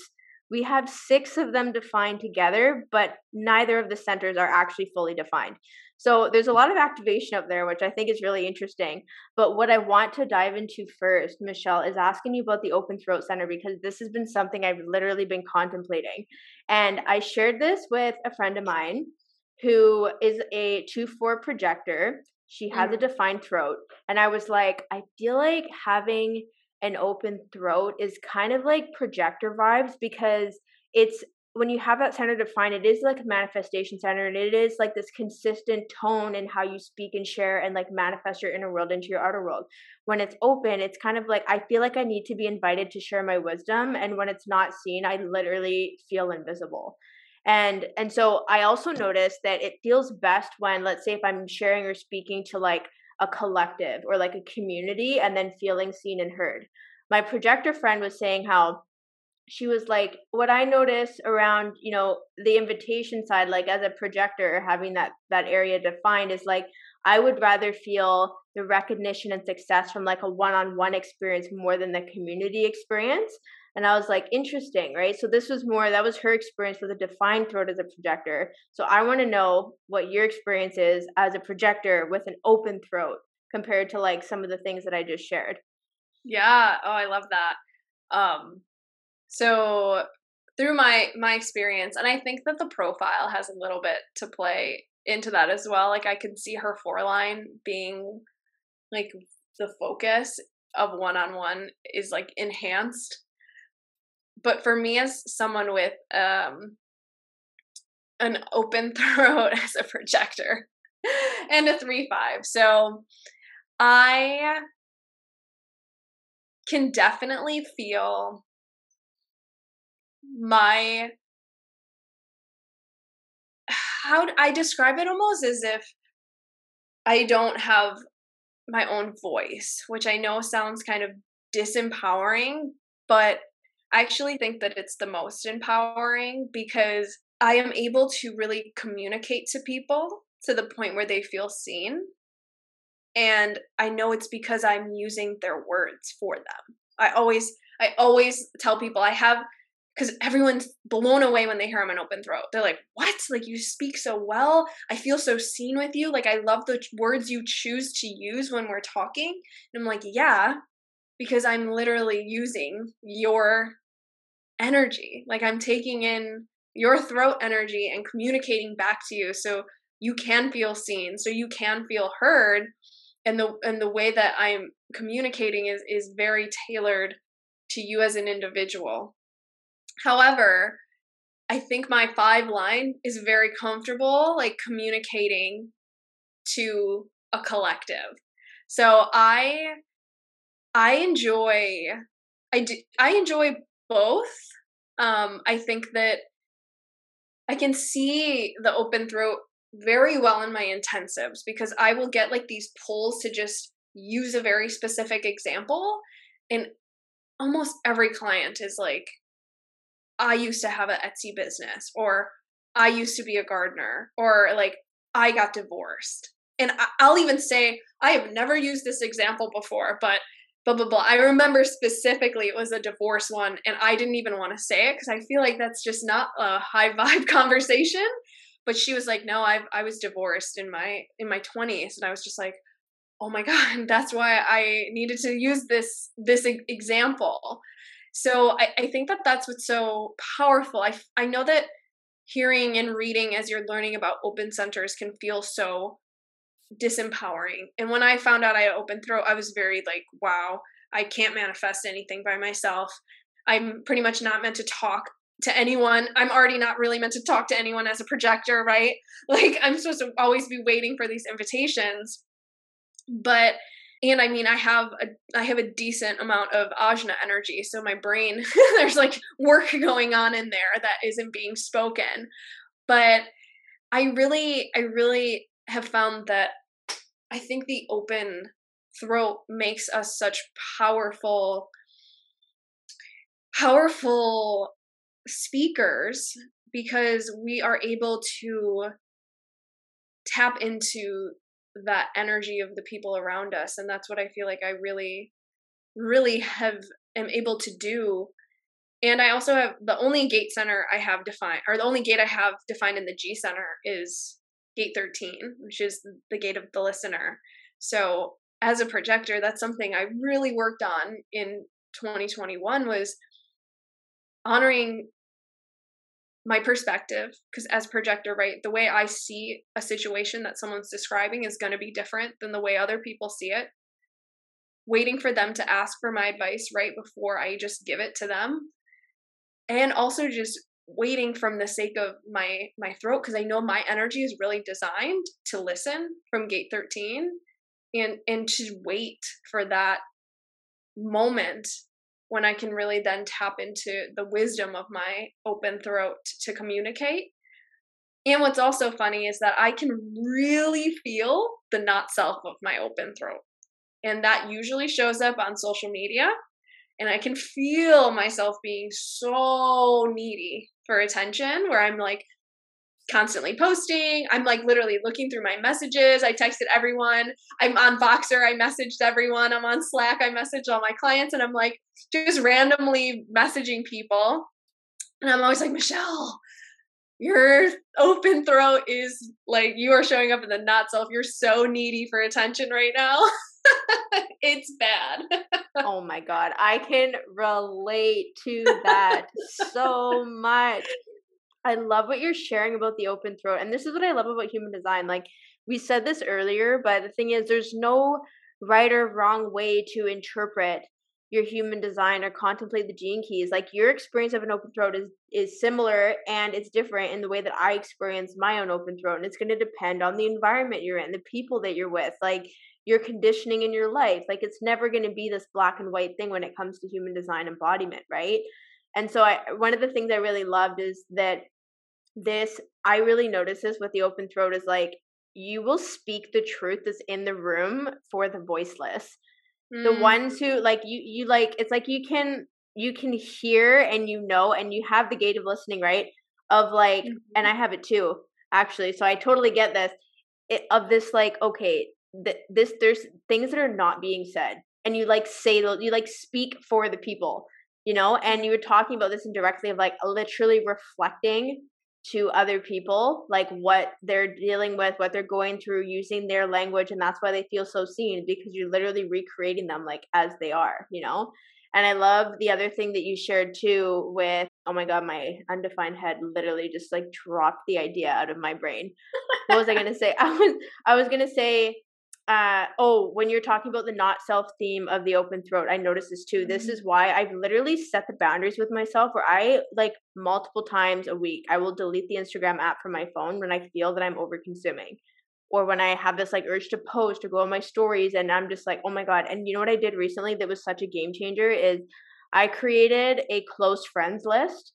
[0.50, 5.16] We have six of them defined together, but neither of the centers are actually fully
[5.16, 5.56] defined.
[5.98, 9.04] So there's a lot of activation up there, which I think is really interesting.
[9.36, 13.00] But what I want to dive into first, Michelle, is asking you about the open
[13.00, 16.26] throat center because this has been something I've literally been contemplating.
[16.68, 19.06] And I shared this with a friend of mine
[19.62, 22.22] who is a 2 4 projector.
[22.48, 22.96] She has mm.
[22.96, 23.78] a defined throat.
[24.10, 26.46] And I was like, I feel like having
[26.82, 30.60] an open throat is kind of like projector vibes because
[30.94, 31.24] it's
[31.56, 34.76] when you have that center defined, it is like a manifestation center and it is
[34.78, 38.74] like this consistent tone in how you speak and share and like manifest your inner
[38.74, 39.64] world into your outer world.
[40.04, 42.92] When it's open, it's kind of like I feel like I need to be invited
[42.92, 43.96] to share my wisdom.
[43.96, 46.98] And when it's not seen, I literally feel invisible.
[47.46, 51.48] And and so I also noticed that it feels best when, let's say if I'm
[51.48, 52.84] sharing or speaking to like
[53.22, 56.66] a collective or like a community and then feeling seen and heard.
[57.10, 58.82] My projector friend was saying how
[59.48, 63.92] she was like what i notice around you know the invitation side like as a
[63.92, 66.66] projector having that that area defined is like
[67.06, 71.92] i would rather feel the recognition and success from like a one-on-one experience more than
[71.92, 73.32] the community experience.
[73.76, 75.16] And i was like interesting right?
[75.16, 78.54] So this was more that was her experience with a defined throat as a projector.
[78.72, 82.80] So i want to know what your experience is as a projector with an open
[82.90, 83.18] throat
[83.54, 85.58] compared to like some of the things that i just shared.
[86.24, 86.78] Yeah.
[86.86, 87.56] Oh i love that.
[88.18, 88.62] Um
[89.36, 90.06] so
[90.56, 94.28] through my my experience, and I think that the profile has a little bit to
[94.28, 95.90] play into that as well.
[95.90, 98.22] Like I could see her four line being
[98.94, 99.12] like
[99.60, 100.40] the focus
[100.74, 103.24] of one on one is like enhanced.
[104.42, 106.78] But for me as someone with um
[108.22, 110.70] an open throat as a projector
[111.52, 112.46] and a 3 5.
[112.46, 113.04] So
[113.82, 114.60] I
[116.70, 118.46] can definitely feel
[120.40, 121.10] my
[124.04, 125.86] how I describe it almost as if
[127.06, 127.98] I don't have
[128.68, 131.12] my own voice, which I know sounds kind of
[131.56, 132.72] disempowering,
[133.08, 133.40] but
[133.94, 139.48] I actually think that it's the most empowering because I am able to really communicate
[139.52, 142.02] to people to the point where they feel seen.
[143.16, 146.76] And I know it's because I'm using their words for them.
[147.00, 149.38] I always I always tell people I have
[149.96, 152.46] because everyone's blown away when they hear I'm an open throat.
[152.52, 153.16] They're like, "What?
[153.30, 154.68] Like you speak so well.
[154.90, 156.12] I feel so seen with you.
[156.12, 159.42] Like I love the words you choose to use when we're talking."
[159.74, 160.56] And I'm like, "Yeah,
[161.18, 163.74] because I'm literally using your
[164.60, 165.24] energy.
[165.28, 169.64] Like I'm taking in your throat energy and communicating back to you so
[170.02, 172.68] you can feel seen, so you can feel heard."
[173.26, 177.16] And the and the way that I'm communicating is is very tailored
[177.72, 179.16] to you as an individual
[180.04, 180.80] However,
[181.50, 185.72] I think my five line is very comfortable, like communicating
[186.56, 188.18] to a collective.
[188.68, 189.76] So I
[190.74, 191.88] I enjoy
[192.54, 193.56] I do I enjoy
[193.90, 194.36] both.
[194.98, 196.20] Um, I think that
[197.50, 199.40] I can see the open throat
[199.74, 204.36] very well in my intensives because I will get like these pulls to just use
[204.36, 206.00] a very specific example
[206.50, 206.68] and
[207.40, 209.08] almost every client is like
[210.20, 212.30] I used to have an Etsy business or
[212.76, 214.76] I used to be a gardener or like
[215.14, 216.32] I got divorced.
[216.60, 220.20] And I'll even say I have never used this example before, but
[220.66, 221.06] blah blah blah.
[221.08, 224.90] I remember specifically it was a divorce one, and I didn't even want to say
[224.90, 228.06] it because I feel like that's just not a high vibe conversation.
[228.66, 232.08] But she was like, "No, I I was divorced in my in my twenties, and
[232.08, 232.56] I was just like,
[233.22, 237.62] "Oh my god, that's why I needed to use this this example."
[238.18, 240.82] So I, I think that that's what's so powerful.
[240.82, 241.66] I, I know that
[242.24, 246.00] hearing and reading as you're learning about open centers can feel so
[246.82, 247.66] disempowering.
[247.78, 250.62] And when I found out I had open throat, I was very like, wow,
[250.94, 252.90] I can't manifest anything by myself.
[253.48, 255.04] I'm pretty much not meant to talk
[255.44, 256.08] to anyone.
[256.16, 258.94] I'm already not really meant to talk to anyone as a projector, right?
[259.28, 262.24] Like I'm supposed to always be waiting for these invitations.
[263.10, 263.56] But
[264.12, 267.82] and i mean i have a i have a decent amount of ajna energy so
[267.82, 268.44] my brain
[268.78, 272.30] there's like work going on in there that isn't being spoken.
[272.88, 273.22] But
[273.92, 276.50] i really i really have found that
[277.32, 278.44] i think the open
[279.00, 280.40] throat makes us such
[280.78, 281.70] powerful
[283.58, 284.74] powerful
[285.28, 286.34] speakers
[286.72, 288.90] because we are able to
[290.28, 291.32] tap into
[291.84, 295.32] that energy of the people around us and that's what i feel like i really
[295.96, 296.84] really have
[297.16, 298.28] am able to do.
[299.04, 302.20] And i also have the only gate center i have defined or the only gate
[302.20, 304.38] i have defined in the g center is
[304.76, 306.02] gate 13 which is
[306.32, 307.40] the gate of the listener.
[307.80, 311.66] So as a projector that's something i really worked on in
[312.00, 313.16] 2021 was
[314.46, 315.08] honoring
[316.46, 321.44] my perspective because as projector right the way i see a situation that someone's describing
[321.44, 323.68] is going to be different than the way other people see it.
[324.88, 328.28] Waiting for them to ask for my advice right before i just give it to
[328.28, 328.72] them.
[329.68, 333.84] And also just waiting from the sake of my my throat because I know my
[333.90, 337.28] energy is really designed to listen from gate 13
[337.96, 339.20] and and to wait
[339.50, 340.00] for that
[340.96, 341.68] moment
[342.30, 347.26] when I can really then tap into the wisdom of my open throat to communicate.
[348.26, 349.90] And what's also funny is that I can
[350.24, 353.42] really feel the not self of my open throat.
[354.04, 356.30] And that usually shows up on social media.
[357.00, 362.24] And I can feel myself being so needy for attention, where I'm like
[363.12, 364.26] constantly posting.
[364.32, 366.24] I'm like literally looking through my messages.
[366.24, 367.32] I texted everyone.
[367.62, 368.46] I'm on Voxer.
[368.46, 369.54] I messaged everyone.
[369.54, 370.22] I'm on Slack.
[370.22, 371.34] I messaged all my clients.
[371.34, 371.80] And I'm like
[372.12, 374.46] just randomly messaging people.
[375.22, 376.40] And I'm always like, Michelle,
[377.20, 381.08] your open throat is like you are showing up in the not self.
[381.12, 383.20] You're so needy for attention right now.
[384.42, 385.22] it's bad.
[385.78, 389.28] oh my god, I can relate to that
[389.72, 390.86] so much.
[391.66, 393.60] I love what you're sharing about the open throat.
[393.60, 395.08] And this is what I love about human design.
[395.08, 395.26] Like
[395.68, 398.22] we said this earlier, but the thing is there's no
[398.62, 400.84] right or wrong way to interpret
[401.32, 404.96] your human design or contemplate the gene keys like your experience of an open throat
[404.96, 408.98] is is similar and it's different in the way that i experience my own open
[408.98, 411.90] throat and it's going to depend on the environment you're in the people that you're
[411.90, 412.48] with like
[412.86, 416.16] your conditioning in your life like it's never going to be this black and white
[416.16, 418.40] thing when it comes to human design embodiment right
[418.96, 421.42] and so i one of the things i really loved is that
[422.16, 424.96] this i really notice this with the open throat is like
[425.34, 429.18] you will speak the truth that's in the room for the voiceless
[429.74, 429.84] mm.
[429.84, 434.10] the ones who like you you like it's like you can you can hear and
[434.10, 436.08] you know and you have the gate of listening right
[436.50, 437.18] of like mm-hmm.
[437.36, 438.16] and i have it too
[438.52, 439.92] actually so i totally get this
[440.50, 441.88] it, of this like okay
[442.24, 446.08] th- this there's things that are not being said and you like say you like
[446.08, 447.46] speak for the people
[447.84, 451.62] you know and you were talking about this indirectly of like literally reflecting
[452.12, 456.92] to other people like what they're dealing with what they're going through using their language
[456.92, 460.52] and that's why they feel so seen because you're literally recreating them like as they
[460.52, 461.32] are you know?
[461.74, 465.34] And i love the other thing that you shared too with oh my god my
[465.50, 468.92] undefined head literally just like dropped the idea out of my brain.
[469.48, 470.16] What was i to say?
[470.20, 470.54] I was
[470.86, 471.76] i was to say
[472.28, 475.78] uh oh when you're talking about the not self theme of the open throat i
[475.78, 476.72] noticed this too this mm-hmm.
[476.72, 481.16] is why i've literally set the boundaries with myself where i like multiple times a
[481.16, 484.18] week i will delete the instagram app from my phone when i feel that i'm
[484.18, 484.98] over consuming
[485.52, 488.32] or when i have this like urge to post or go on my stories and
[488.32, 490.64] i'm just like oh my god and you know what i did recently that was
[490.64, 491.82] such a game changer is
[492.34, 494.74] i created a close friends list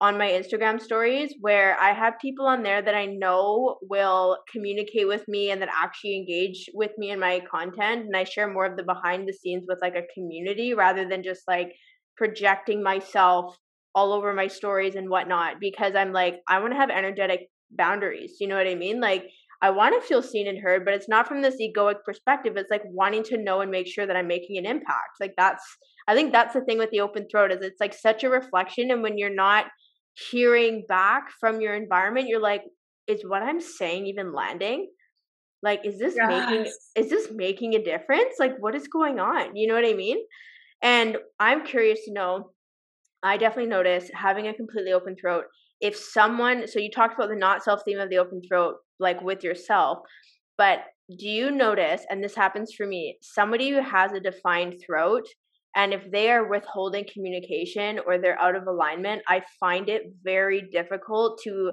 [0.00, 5.06] on my Instagram stories where I have people on there that I know will communicate
[5.06, 8.06] with me and that actually engage with me in my content.
[8.06, 11.22] And I share more of the behind the scenes with like a community rather than
[11.22, 11.74] just like
[12.16, 13.56] projecting myself
[13.94, 18.36] all over my stories and whatnot because I'm like, I want to have energetic boundaries.
[18.40, 19.00] You know what I mean?
[19.00, 19.26] Like,
[19.62, 22.56] I want to feel seen and heard, but it's not from this egoic perspective.
[22.56, 25.20] It's like wanting to know and make sure that I'm making an impact.
[25.20, 25.62] Like, that's,
[26.08, 28.90] I think that's the thing with the open throat is it's like such a reflection.
[28.90, 29.66] And when you're not,
[30.14, 32.62] hearing back from your environment, you're like,
[33.06, 34.90] is what I'm saying even landing?
[35.62, 36.28] Like, is this yes.
[36.28, 38.34] making is this making a difference?
[38.38, 39.56] Like, what is going on?
[39.56, 40.18] You know what I mean?
[40.82, 42.52] And I'm curious to know.
[43.22, 45.44] I definitely notice having a completely open throat.
[45.80, 49.20] If someone, so you talked about the not self theme of the open throat, like
[49.20, 49.98] with yourself,
[50.56, 50.80] but
[51.18, 55.26] do you notice, and this happens for me, somebody who has a defined throat
[55.76, 60.68] and if they are withholding communication or they're out of alignment, I find it very
[60.72, 61.72] difficult to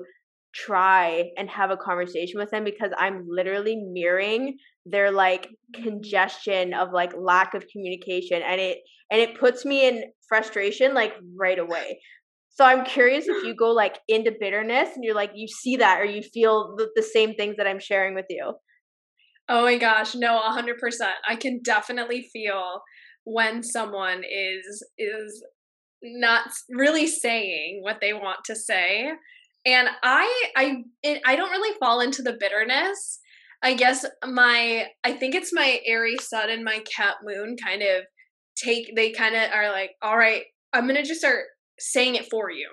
[0.54, 6.90] try and have a conversation with them because I'm literally mirroring their like congestion of
[6.94, 8.80] like lack of communication and it
[9.12, 12.00] and it puts me in frustration like right away.
[12.50, 16.02] So I'm curious if you go like into bitterness and you're like you see that
[16.02, 18.54] or you feel the, the same things that I'm sharing with you.
[19.50, 20.74] Oh my gosh, no, 100%.
[21.28, 22.82] I can definitely feel
[23.28, 25.44] when someone is is
[26.02, 29.12] not really saying what they want to say.
[29.66, 33.20] And i i it, i don't really fall into the bitterness.
[33.62, 38.06] I guess my i think it's my aries sun and my Cap moon kind of
[38.56, 41.48] take they kind of are like all right i'm gonna just start
[41.78, 42.70] saying it for you.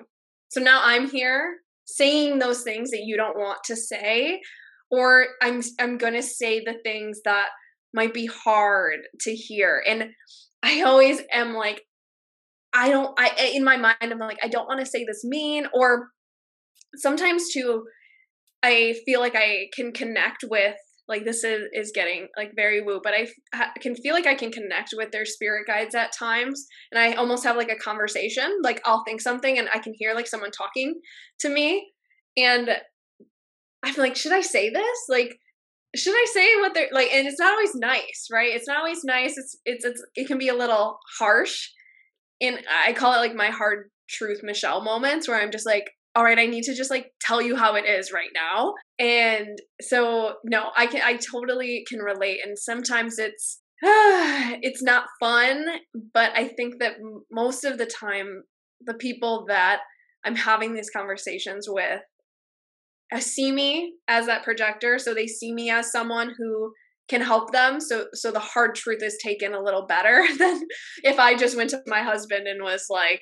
[0.51, 4.41] So now i'm here saying those things that you don't want to say
[4.89, 7.49] or i'm i'm gonna say the things that
[7.95, 9.83] might be hard to hear.
[9.87, 10.11] And
[10.65, 11.83] I always am like,
[12.73, 15.67] I don't, I, in my mind, I'm like, I don't want to say this mean.
[15.75, 16.09] Or
[16.97, 17.85] sometimes too,
[18.63, 20.75] I feel like I can connect with
[21.07, 23.29] like this is is getting like very woo but I,
[23.81, 27.45] can feel like i can connect with their spirit guides at times and i almost
[27.45, 30.95] have like a conversation like i'll think something and i can hear like someone talking
[31.41, 31.93] to me
[32.39, 32.71] and
[33.85, 35.37] i'm like should i say this like
[35.95, 38.55] should i say what they're like and it's not always nice right?
[38.55, 39.37] It's not always nice.
[39.37, 41.69] It's it's, it's it can be a little harsh.
[42.41, 46.25] And i call it like my hard truth michelle moments where i'm just like all
[46.25, 48.75] right, I need to just like tell you how it is right now.
[48.99, 52.41] And so no, I can I totally can relate.
[52.45, 55.67] And sometimes it's it's not fun,
[56.13, 56.95] but I think that
[57.31, 58.45] most of the time
[58.81, 59.81] the people that
[60.25, 62.01] I'm having these conversations with
[63.13, 66.73] Uh, see me as that projector so they see me as someone who
[67.09, 70.63] can help them so so the hard truth is taken a little better than
[71.03, 73.21] if I just went to my husband and was like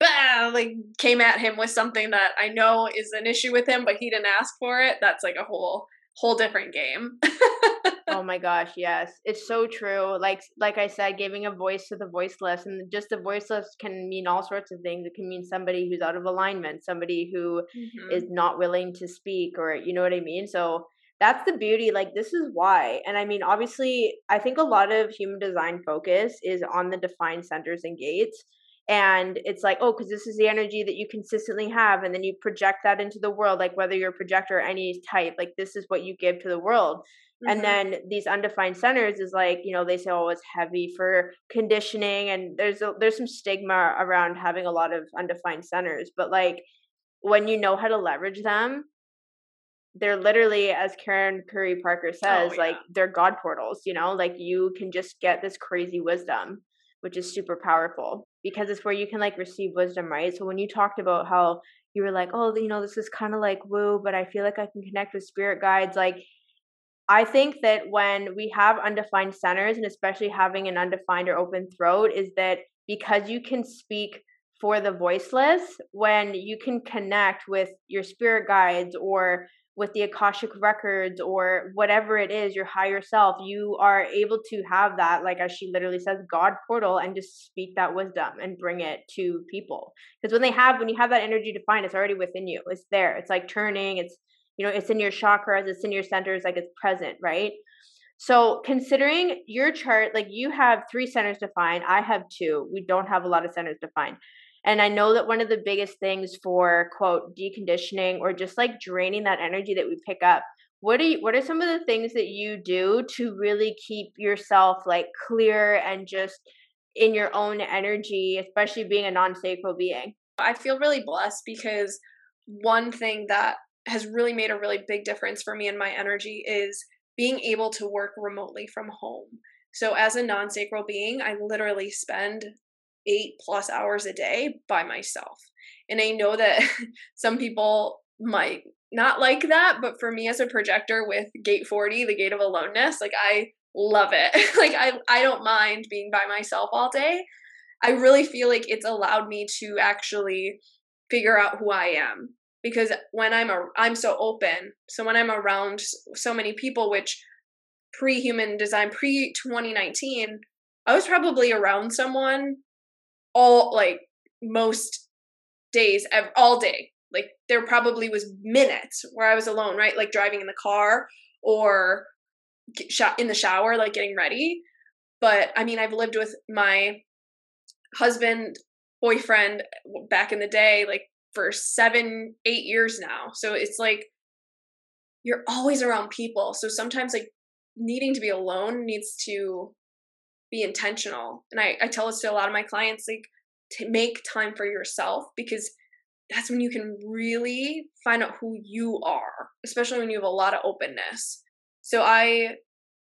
[0.00, 3.84] bah, like came at him with something that I know is an issue with him,
[3.84, 7.18] but he didn't ask for it, that's like a whole whole different game.
[8.08, 9.12] oh my gosh, yes.
[9.24, 10.18] It's so true.
[10.18, 14.08] Like like I said, giving a voice to the voiceless and just the voiceless can
[14.08, 15.06] mean all sorts of things.
[15.06, 18.10] It can mean somebody who's out of alignment, somebody who mm-hmm.
[18.10, 20.46] is not willing to speak or you know what I mean?
[20.46, 20.86] So
[21.20, 24.92] that's the beauty like this is why and i mean obviously i think a lot
[24.92, 28.44] of human design focus is on the defined centers and gates
[28.88, 32.24] and it's like oh because this is the energy that you consistently have and then
[32.24, 35.52] you project that into the world like whether you're a projector or any type like
[35.56, 37.00] this is what you give to the world
[37.44, 37.50] mm-hmm.
[37.50, 41.32] and then these undefined centers is like you know they say oh it's heavy for
[41.50, 46.30] conditioning and there's a, there's some stigma around having a lot of undefined centers but
[46.30, 46.62] like
[47.20, 48.84] when you know how to leverage them
[49.94, 52.60] they're literally as karen curry parker oh, says oh, yeah.
[52.60, 56.60] like they're god portals you know like you can just get this crazy wisdom
[57.00, 60.36] which is super powerful because it's where you can like receive wisdom, right?
[60.36, 61.60] So when you talked about how
[61.94, 64.44] you were like, oh, you know, this is kind of like woo, but I feel
[64.44, 66.16] like I can connect with spirit guides, like
[67.08, 71.68] I think that when we have undefined centers and especially having an undefined or open
[71.76, 74.20] throat is that because you can speak
[74.60, 79.46] for the voiceless when you can connect with your spirit guides or
[79.76, 84.62] with the Akashic records or whatever it is, your higher self, you are able to
[84.68, 88.58] have that, like as she literally says, God portal and just speak that wisdom and
[88.58, 89.92] bring it to people.
[90.20, 92.60] Because when they have, when you have that energy defined, it's already within you.
[92.66, 93.16] It's there.
[93.16, 93.98] It's like turning.
[93.98, 94.16] It's,
[94.58, 97.52] you know, it's in your chakras, it's in your centers, like it's present, right?
[98.18, 102.68] So considering your chart, like you have three centers defined, I have two.
[102.72, 104.16] We don't have a lot of centers defined.
[104.66, 108.80] And I know that one of the biggest things for quote deconditioning or just like
[108.80, 110.42] draining that energy that we pick up,
[110.80, 114.08] what are you, what are some of the things that you do to really keep
[114.18, 116.40] yourself like clear and just
[116.96, 120.14] in your own energy, especially being a non-sacral being?
[120.38, 122.00] I feel really blessed because
[122.46, 123.56] one thing that
[123.88, 126.84] has really made a really big difference for me in my energy is
[127.16, 129.28] being able to work remotely from home.
[129.72, 132.44] So, as a non sacral being, I literally spend
[133.06, 135.38] eight plus hours a day by myself.
[135.88, 136.62] And I know that
[137.14, 138.62] some people might
[138.92, 142.40] not like that, but for me as a projector with gate 40, the gate of
[142.40, 144.34] aloneness, like I love it.
[144.56, 147.24] like I I don't mind being by myself all day.
[147.82, 150.58] I really feel like it's allowed me to actually
[151.10, 154.72] figure out who I am because when I'm a I'm so open.
[154.88, 155.80] So when I'm around
[156.14, 157.22] so many people which
[157.92, 160.40] pre-human design pre 2019
[160.86, 162.56] I was probably around someone
[163.34, 164.00] all like
[164.42, 165.08] most
[165.72, 166.06] days
[166.36, 170.46] all day like there probably was minutes where i was alone right like driving in
[170.46, 171.06] the car
[171.42, 172.06] or
[173.18, 174.62] in the shower like getting ready
[175.20, 176.98] but i mean i've lived with my
[177.96, 178.56] husband
[179.00, 179.62] boyfriend
[180.10, 181.02] back in the day like
[181.34, 184.06] for seven eight years now so it's like
[185.24, 187.28] you're always around people so sometimes like
[187.76, 189.74] needing to be alone needs to
[190.50, 191.44] be intentional.
[191.52, 193.24] And I, I tell this to a lot of my clients like
[193.72, 195.70] to make time for yourself because
[196.30, 200.28] that's when you can really find out who you are, especially when you have a
[200.28, 201.42] lot of openness.
[201.82, 202.56] So I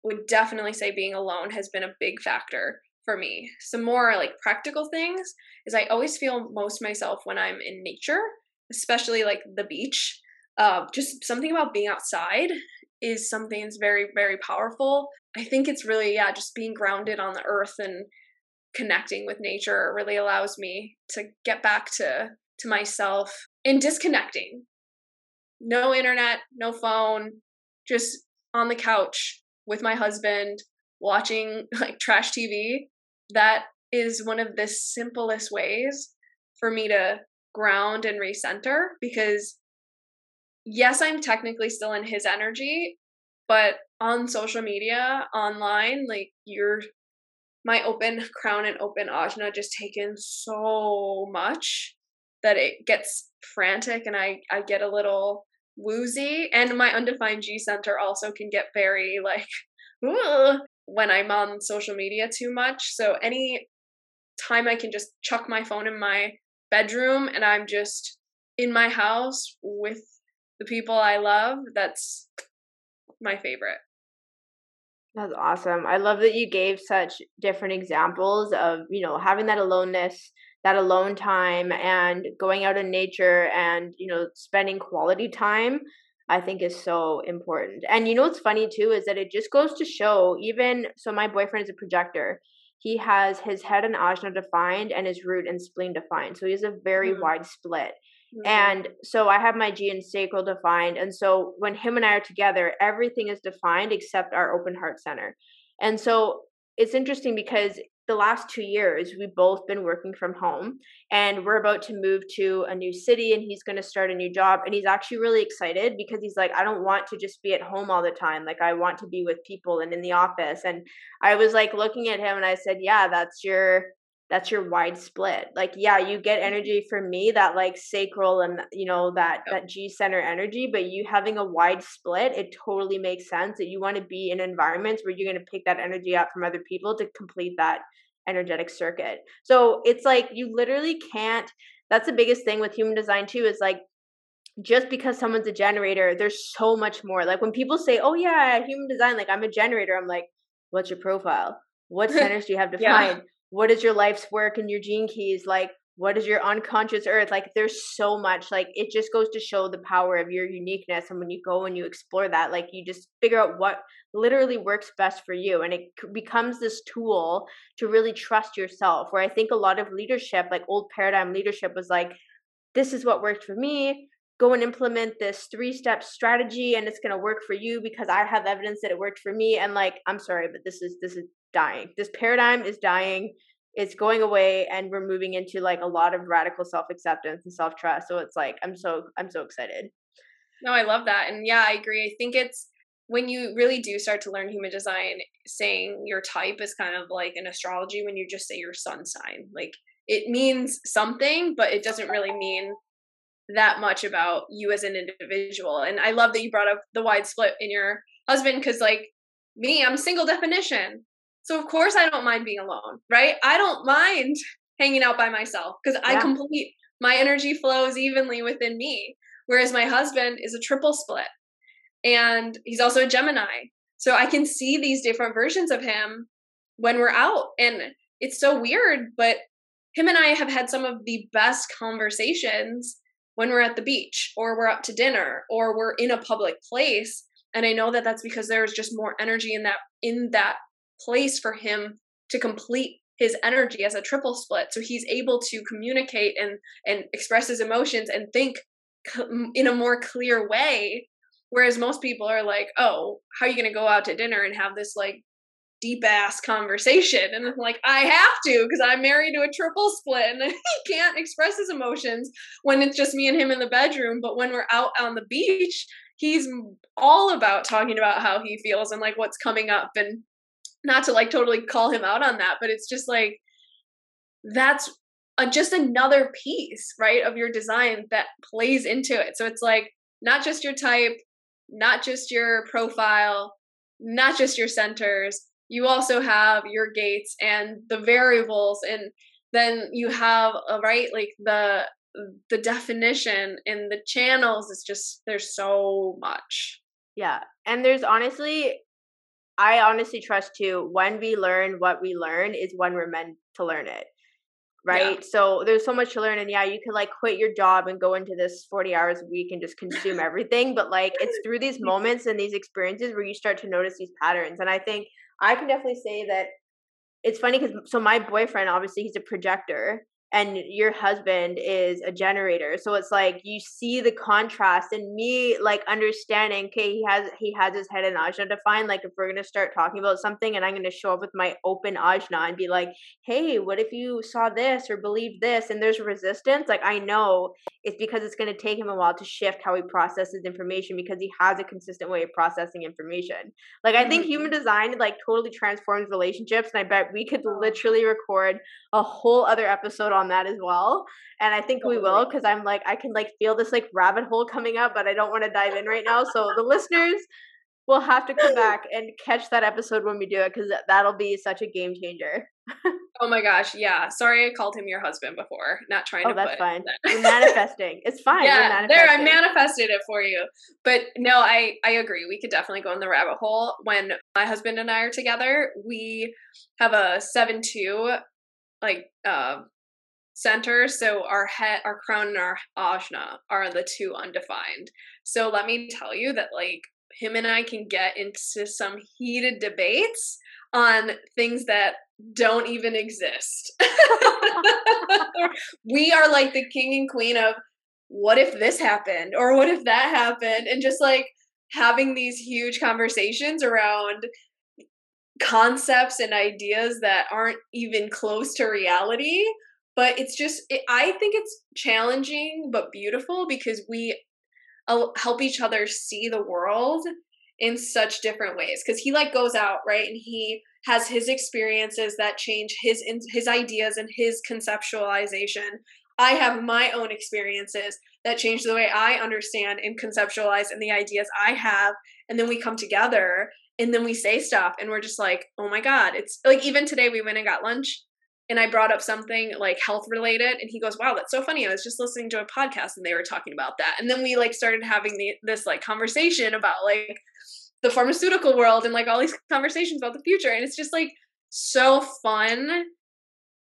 [0.03, 3.51] would definitely say being alone has been a big factor for me.
[3.61, 5.33] Some more like practical things
[5.65, 8.21] is I always feel most myself when I'm in nature,
[8.71, 10.21] especially like the beach.
[10.59, 12.51] Uh, just something about being outside
[13.01, 15.09] is something that's very, very powerful.
[15.37, 18.07] I think it's really, yeah, just being grounded on the earth and
[18.75, 22.29] connecting with nature really allows me to get back to
[22.59, 23.31] to myself
[23.65, 24.65] and disconnecting.
[25.61, 27.33] No internet, no phone,
[27.87, 28.19] just
[28.55, 30.59] on the couch with my husband
[31.01, 32.89] watching like trash TV.
[33.31, 36.13] That is one of the simplest ways
[36.59, 37.21] for me to
[37.55, 39.59] ground and recenter because
[40.65, 42.99] yes, I'm technically still in his energy,
[43.49, 46.81] but on social media, online, like you're
[47.65, 51.97] my open crown and open ajna just taken so much
[52.43, 55.47] that it gets frantic and I I get a little
[55.77, 56.49] woozy.
[56.53, 59.49] And my undefined G center also can get very like
[60.87, 62.95] when I'm on social media too much.
[62.95, 63.69] So any
[64.49, 66.33] time I can just chuck my phone in my
[66.71, 68.19] bedroom and I'm just
[68.59, 70.01] in my house with
[70.59, 72.29] the people I love, that's
[73.21, 73.79] my favorite.
[75.15, 75.87] That's awesome.
[75.87, 80.31] I love that you gave such different examples of, you know, having that aloneness,
[80.63, 85.81] that alone time and going out in nature and, you know, spending quality time.
[86.29, 87.85] I think is so important.
[87.89, 91.13] And you know what's funny too is that it just goes to show even so
[91.13, 92.41] my boyfriend is a projector.
[92.79, 96.37] He has his head and ajna defined and his root and spleen defined.
[96.37, 97.23] So he has a very mm-hmm.
[97.23, 97.93] wide split.
[98.35, 98.47] Mm-hmm.
[98.47, 100.97] And so I have my G and sacral defined.
[100.97, 105.01] And so when him and I are together, everything is defined except our open heart
[105.01, 105.37] center.
[105.81, 106.41] And so
[106.77, 107.79] it's interesting because
[108.09, 110.79] the last two years we've both been working from home
[111.11, 114.15] and we're about to move to a new city and he's going to start a
[114.15, 117.43] new job and he's actually really excited because he's like i don't want to just
[117.43, 118.45] be at home all the time.
[118.45, 120.61] Like i want to be with people and in the office.
[120.65, 120.87] And
[121.23, 123.85] i was like looking at him and i said yeah that's your
[124.29, 125.49] that's your wide split.
[125.55, 126.47] Like yeah you get mm-hmm.
[126.47, 130.87] energy from me that like sacral and you know that that g center energy but
[130.87, 134.41] you having a wide split it totally makes sense that you want to be in
[134.41, 137.81] environments where you're going to pick that energy up from other people to complete that
[138.29, 139.21] energetic circuit.
[139.45, 141.51] So it's like you literally can't
[141.89, 143.81] that's the biggest thing with human design too is like
[144.63, 147.25] just because someone's a generator there's so much more.
[147.25, 150.25] Like when people say oh yeah human design like i'm a generator i'm like
[150.71, 151.61] what's your profile?
[151.89, 153.19] What centers do you have defined?
[153.19, 153.21] yeah
[153.51, 157.31] what is your life's work and your gene keys like what is your unconscious earth
[157.31, 161.07] like there's so much like it just goes to show the power of your uniqueness
[161.11, 163.81] and when you go and you explore that like you just figure out what
[164.13, 167.47] literally works best for you and it becomes this tool
[167.79, 171.73] to really trust yourself where i think a lot of leadership like old paradigm leadership
[171.75, 172.13] was like
[172.75, 177.01] this is what worked for me go and implement this three step strategy and it's
[177.03, 179.73] going to work for you because i have evidence that it worked for me and
[179.73, 181.25] like i'm sorry but this is this is
[181.57, 181.89] dying.
[181.97, 183.33] This paradigm is dying.
[183.75, 187.53] It's going away, and we're moving into like a lot of radical self acceptance and
[187.53, 188.09] self trust.
[188.09, 189.87] So it's like I'm so I'm so excited.
[190.63, 192.05] No, I love that, and yeah, I agree.
[192.05, 192.69] I think it's
[193.09, 197.09] when you really do start to learn human design, saying your type is kind of
[197.11, 199.49] like an astrology when you just say your sun sign.
[199.55, 199.73] Like
[200.09, 202.73] it means something, but it doesn't really mean
[203.55, 205.79] that much about you as an individual.
[205.83, 209.07] And I love that you brought up the wide split in your husband because, like
[209.57, 211.05] me, I'm single definition.
[211.47, 213.37] So of course I don't mind being alone, right?
[213.43, 214.37] I don't mind
[214.81, 216.19] hanging out by myself because yeah.
[216.19, 219.17] I complete my energy flows evenly within me.
[219.47, 221.29] Whereas my husband is a triple split
[222.05, 223.69] and he's also a Gemini.
[223.97, 226.27] So I can see these different versions of him
[226.79, 227.51] when we're out.
[227.59, 227.81] And
[228.21, 229.37] it's so weird, but
[229.95, 232.99] him and I have had some of the best conversations
[233.37, 236.57] when we're at the beach or we're out to dinner or we're in a public
[236.69, 237.25] place
[237.55, 240.57] and i know that that's because there's just more energy in that in that
[241.01, 244.69] place for him to complete his energy as a triple split.
[244.73, 248.57] So he's able to communicate and and express his emotions and think
[249.55, 251.09] in a more clear way.
[251.51, 254.43] Whereas most people are like oh how are you going to go out to dinner
[254.43, 255.23] and have this like
[255.81, 257.31] deep ass conversation?
[257.33, 260.93] And I'm like I have to because I'm married to a triple split and he
[260.93, 262.31] can't express his emotions
[262.65, 264.21] when it's just me and him in the bedroom.
[264.21, 265.87] But when we're out on the beach
[266.19, 266.49] he's
[266.97, 270.23] all about talking about how he feels and like what's coming up and
[270.87, 273.39] not to like totally call him out on that, but it's just like
[274.55, 274.91] that's
[275.39, 279.37] a, just another piece, right, of your design that plays into it.
[279.37, 279.91] So it's like
[280.23, 281.17] not just your type,
[281.69, 283.55] not just your profile,
[284.01, 285.41] not just your centers.
[285.69, 289.11] You also have your gates and the variables, and
[289.53, 291.83] then you have a uh, right like the
[292.49, 294.71] the definition and the channels.
[294.71, 296.81] It's just there's so much.
[297.17, 298.79] Yeah, and there's honestly
[299.59, 300.89] I honestly trust too.
[300.93, 304.07] When we learn what we learn is when we're meant to learn it.
[304.85, 305.17] Right.
[305.17, 305.27] Yeah.
[305.29, 306.39] So there's so much to learn.
[306.39, 309.27] And yeah, you could like quit your job and go into this 40 hours a
[309.27, 310.75] week and just consume everything.
[310.75, 314.13] But like it's through these moments and these experiences where you start to notice these
[314.23, 314.61] patterns.
[314.61, 315.09] And I think
[315.41, 316.47] I can definitely say that
[317.25, 322.13] it's funny because so my boyfriend, obviously, he's a projector and your husband is a
[322.13, 322.77] generator.
[322.79, 327.55] So it's like you see the contrast and me like understanding okay he has he
[327.59, 330.57] has his head in ajna defined like if we're going to start talking about something
[330.57, 332.91] and i'm going to show up with my open ajna and be like
[333.25, 335.71] hey what if you saw this or believe this?
[335.71, 336.69] And there's resistance.
[336.69, 339.75] Like i know it's because it's going to take him a while to shift how
[339.75, 343.53] he processes information because he has a consistent way of processing information.
[343.85, 344.59] Like i think human mm-hmm.
[344.59, 348.59] design like totally transforms relationships and i bet we could literally record
[348.93, 351.05] a whole other episode on that as well.
[351.41, 354.25] And I think we will because I'm like, I can like feel this like rabbit
[354.25, 356.25] hole coming up, but I don't want to dive in right now.
[356.25, 357.21] So the listeners
[357.87, 361.17] will have to come back and catch that episode when we do it because that'll
[361.17, 362.49] be such a game changer.
[363.21, 364.09] oh my gosh, yeah.
[364.09, 365.79] Sorry I called him your husband before.
[365.89, 366.83] Not trying oh, to that's fine.
[367.07, 368.01] We're manifesting.
[368.05, 368.45] It's fine.
[368.45, 370.47] Yeah, there I manifested it for you.
[370.85, 372.27] But no, I I agree.
[372.29, 373.75] We could definitely go in the rabbit hole.
[373.85, 376.35] When my husband and I are together, we
[376.81, 378.17] have a seven two
[378.83, 379.59] like uh
[380.37, 384.91] center so our head our crown and our ajna are the two undefined.
[385.25, 386.83] So let me tell you that like
[387.19, 390.39] him and i can get into some heated debates
[390.75, 391.95] on things that
[392.35, 393.73] don't even exist.
[395.85, 397.55] We are like the king and queen of
[398.09, 399.35] what if this happened?
[399.37, 400.67] or what if that happened?
[400.67, 401.27] and just like
[401.73, 404.25] having these huge conversations around
[405.41, 409.45] concepts and ideas that aren't even close to reality
[409.97, 414.17] but it's just it, i think it's challenging but beautiful because we
[415.17, 417.05] help each other see the world
[417.59, 422.15] in such different ways because he like goes out right and he has his experiences
[422.19, 425.69] that change his his ideas and his conceptualization.
[426.19, 430.91] I have my own experiences that change the way i understand and conceptualize and the
[430.91, 431.95] ideas i have
[432.29, 435.69] and then we come together and then we say stuff and we're just like oh
[435.69, 438.03] my god it's like even today we went and got lunch
[438.49, 441.67] and i brought up something like health related and he goes wow that's so funny.
[441.67, 443.97] I was just listening to a podcast and they were talking about that.
[443.99, 447.19] And then we like started having the, this like conversation about like
[447.83, 450.51] the pharmaceutical world and like all these conversations about the future.
[450.51, 451.11] And it's just like
[451.51, 452.85] so fun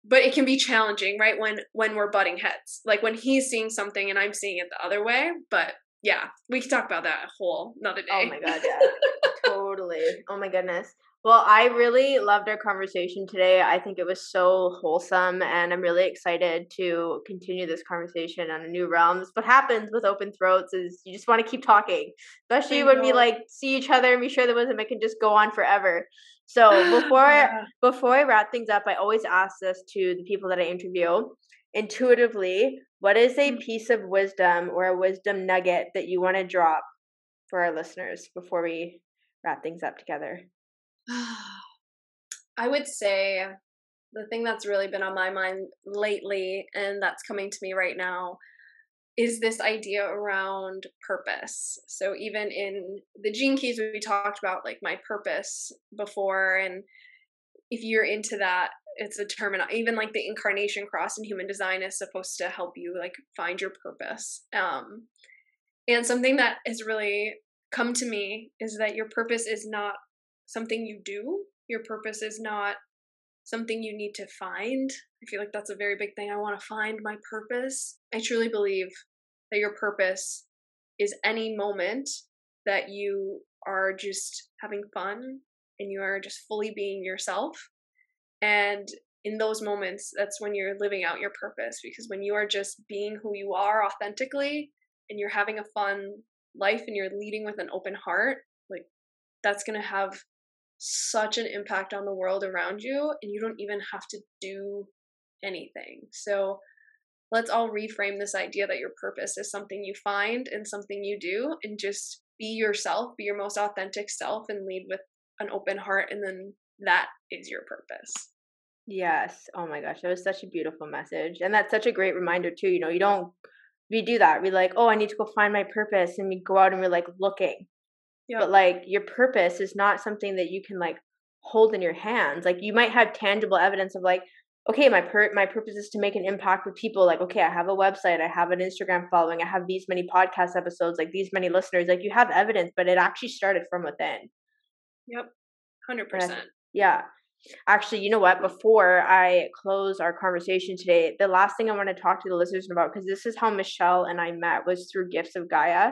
[0.06, 2.82] but it can be challenging right when when we're butting heads.
[2.86, 6.60] Like when he's seeing something and i'm seeing it the other way but yeah we
[6.60, 8.26] can talk about that a whole another oh day.
[8.26, 8.80] oh my god yeah
[9.46, 10.04] Totally.
[10.30, 10.94] Oh my goodness.
[11.24, 13.62] Well, I really loved our conversation today.
[13.62, 18.66] I think it was so wholesome, and I'm really excited to continue this conversation on
[18.66, 19.20] a new realm.
[19.20, 22.12] That's what happens with open throats is you just want to keep talking,
[22.44, 24.82] especially when we like see each other and we share the wisdom.
[24.82, 26.06] It can just go on forever.
[26.46, 26.70] So
[27.00, 27.64] before yeah.
[27.82, 31.30] before I wrap things up, I always ask this to the people that I interview.
[31.74, 33.60] Intuitively, what is a mm.
[33.62, 36.84] piece of wisdom or a wisdom nugget that you want to drop
[37.48, 39.00] for our listeners before we
[39.46, 40.42] wrap things up together?
[42.58, 43.46] I would say
[44.14, 47.98] the thing that's really been on my mind lately and that's coming to me right
[47.98, 48.38] now
[49.16, 51.80] is this idea around purpose.
[51.88, 56.84] So even in the gene keys we talked about like my purpose before and
[57.70, 61.48] if you're into that it's a term and even like the incarnation cross in human
[61.48, 64.46] design is supposed to help you like find your purpose.
[64.54, 65.08] Um
[65.88, 67.34] and something that has really
[67.72, 69.96] come to me is that your purpose is not
[70.54, 71.44] something you do.
[71.68, 72.76] Your purpose is not
[73.44, 74.90] something you need to find.
[75.22, 76.32] I feel like that's a very big thing.
[76.32, 77.98] I want to find my purpose.
[78.14, 78.88] I truly believe
[79.52, 80.46] that your purpose
[81.00, 82.10] is any moment
[82.66, 85.40] that you are just having fun
[85.80, 87.58] and you are just fully being yourself.
[88.42, 88.88] And
[89.26, 92.82] in those moments, that's when you're living out your purpose because when you are just
[92.88, 94.72] being who you are authentically
[95.10, 96.12] and you're having a fun
[96.56, 98.40] life and you're leading with an open heart,
[98.70, 98.86] like
[99.44, 100.20] that's going to have
[100.86, 104.86] such an impact on the world around you and you don't even have to do
[105.44, 106.02] anything.
[106.12, 106.60] So
[107.32, 111.18] let's all reframe this idea that your purpose is something you find and something you
[111.20, 115.00] do and just be yourself, be your most authentic self and lead with
[115.40, 118.12] an open heart and then that is your purpose.
[118.86, 119.46] Yes.
[119.56, 121.38] Oh my gosh, that was such a beautiful message.
[121.40, 123.32] And that's such a great reminder too, you know, you don't
[123.90, 124.42] we do that.
[124.42, 126.82] We like, oh, I need to go find my purpose, and we go out and
[126.82, 127.68] we're like looking.
[128.30, 130.98] But like your purpose is not something that you can like
[131.42, 132.46] hold in your hands.
[132.46, 134.22] Like you might have tangible evidence of like,
[134.70, 137.06] okay, my per- my purpose is to make an impact with people.
[137.06, 140.08] Like, okay, I have a website, I have an Instagram following, I have these many
[140.14, 141.86] podcast episodes, like these many listeners.
[141.88, 144.30] Like you have evidence, but it actually started from within.
[145.08, 145.26] Yep,
[145.88, 146.40] hundred percent.
[146.72, 147.02] Yeah,
[147.68, 148.42] Actually, you know what?
[148.42, 152.36] Before I close our conversation today, the last thing I want to talk to the
[152.36, 155.92] listeners about, because this is how Michelle and I met, was through Gifts of Gaia.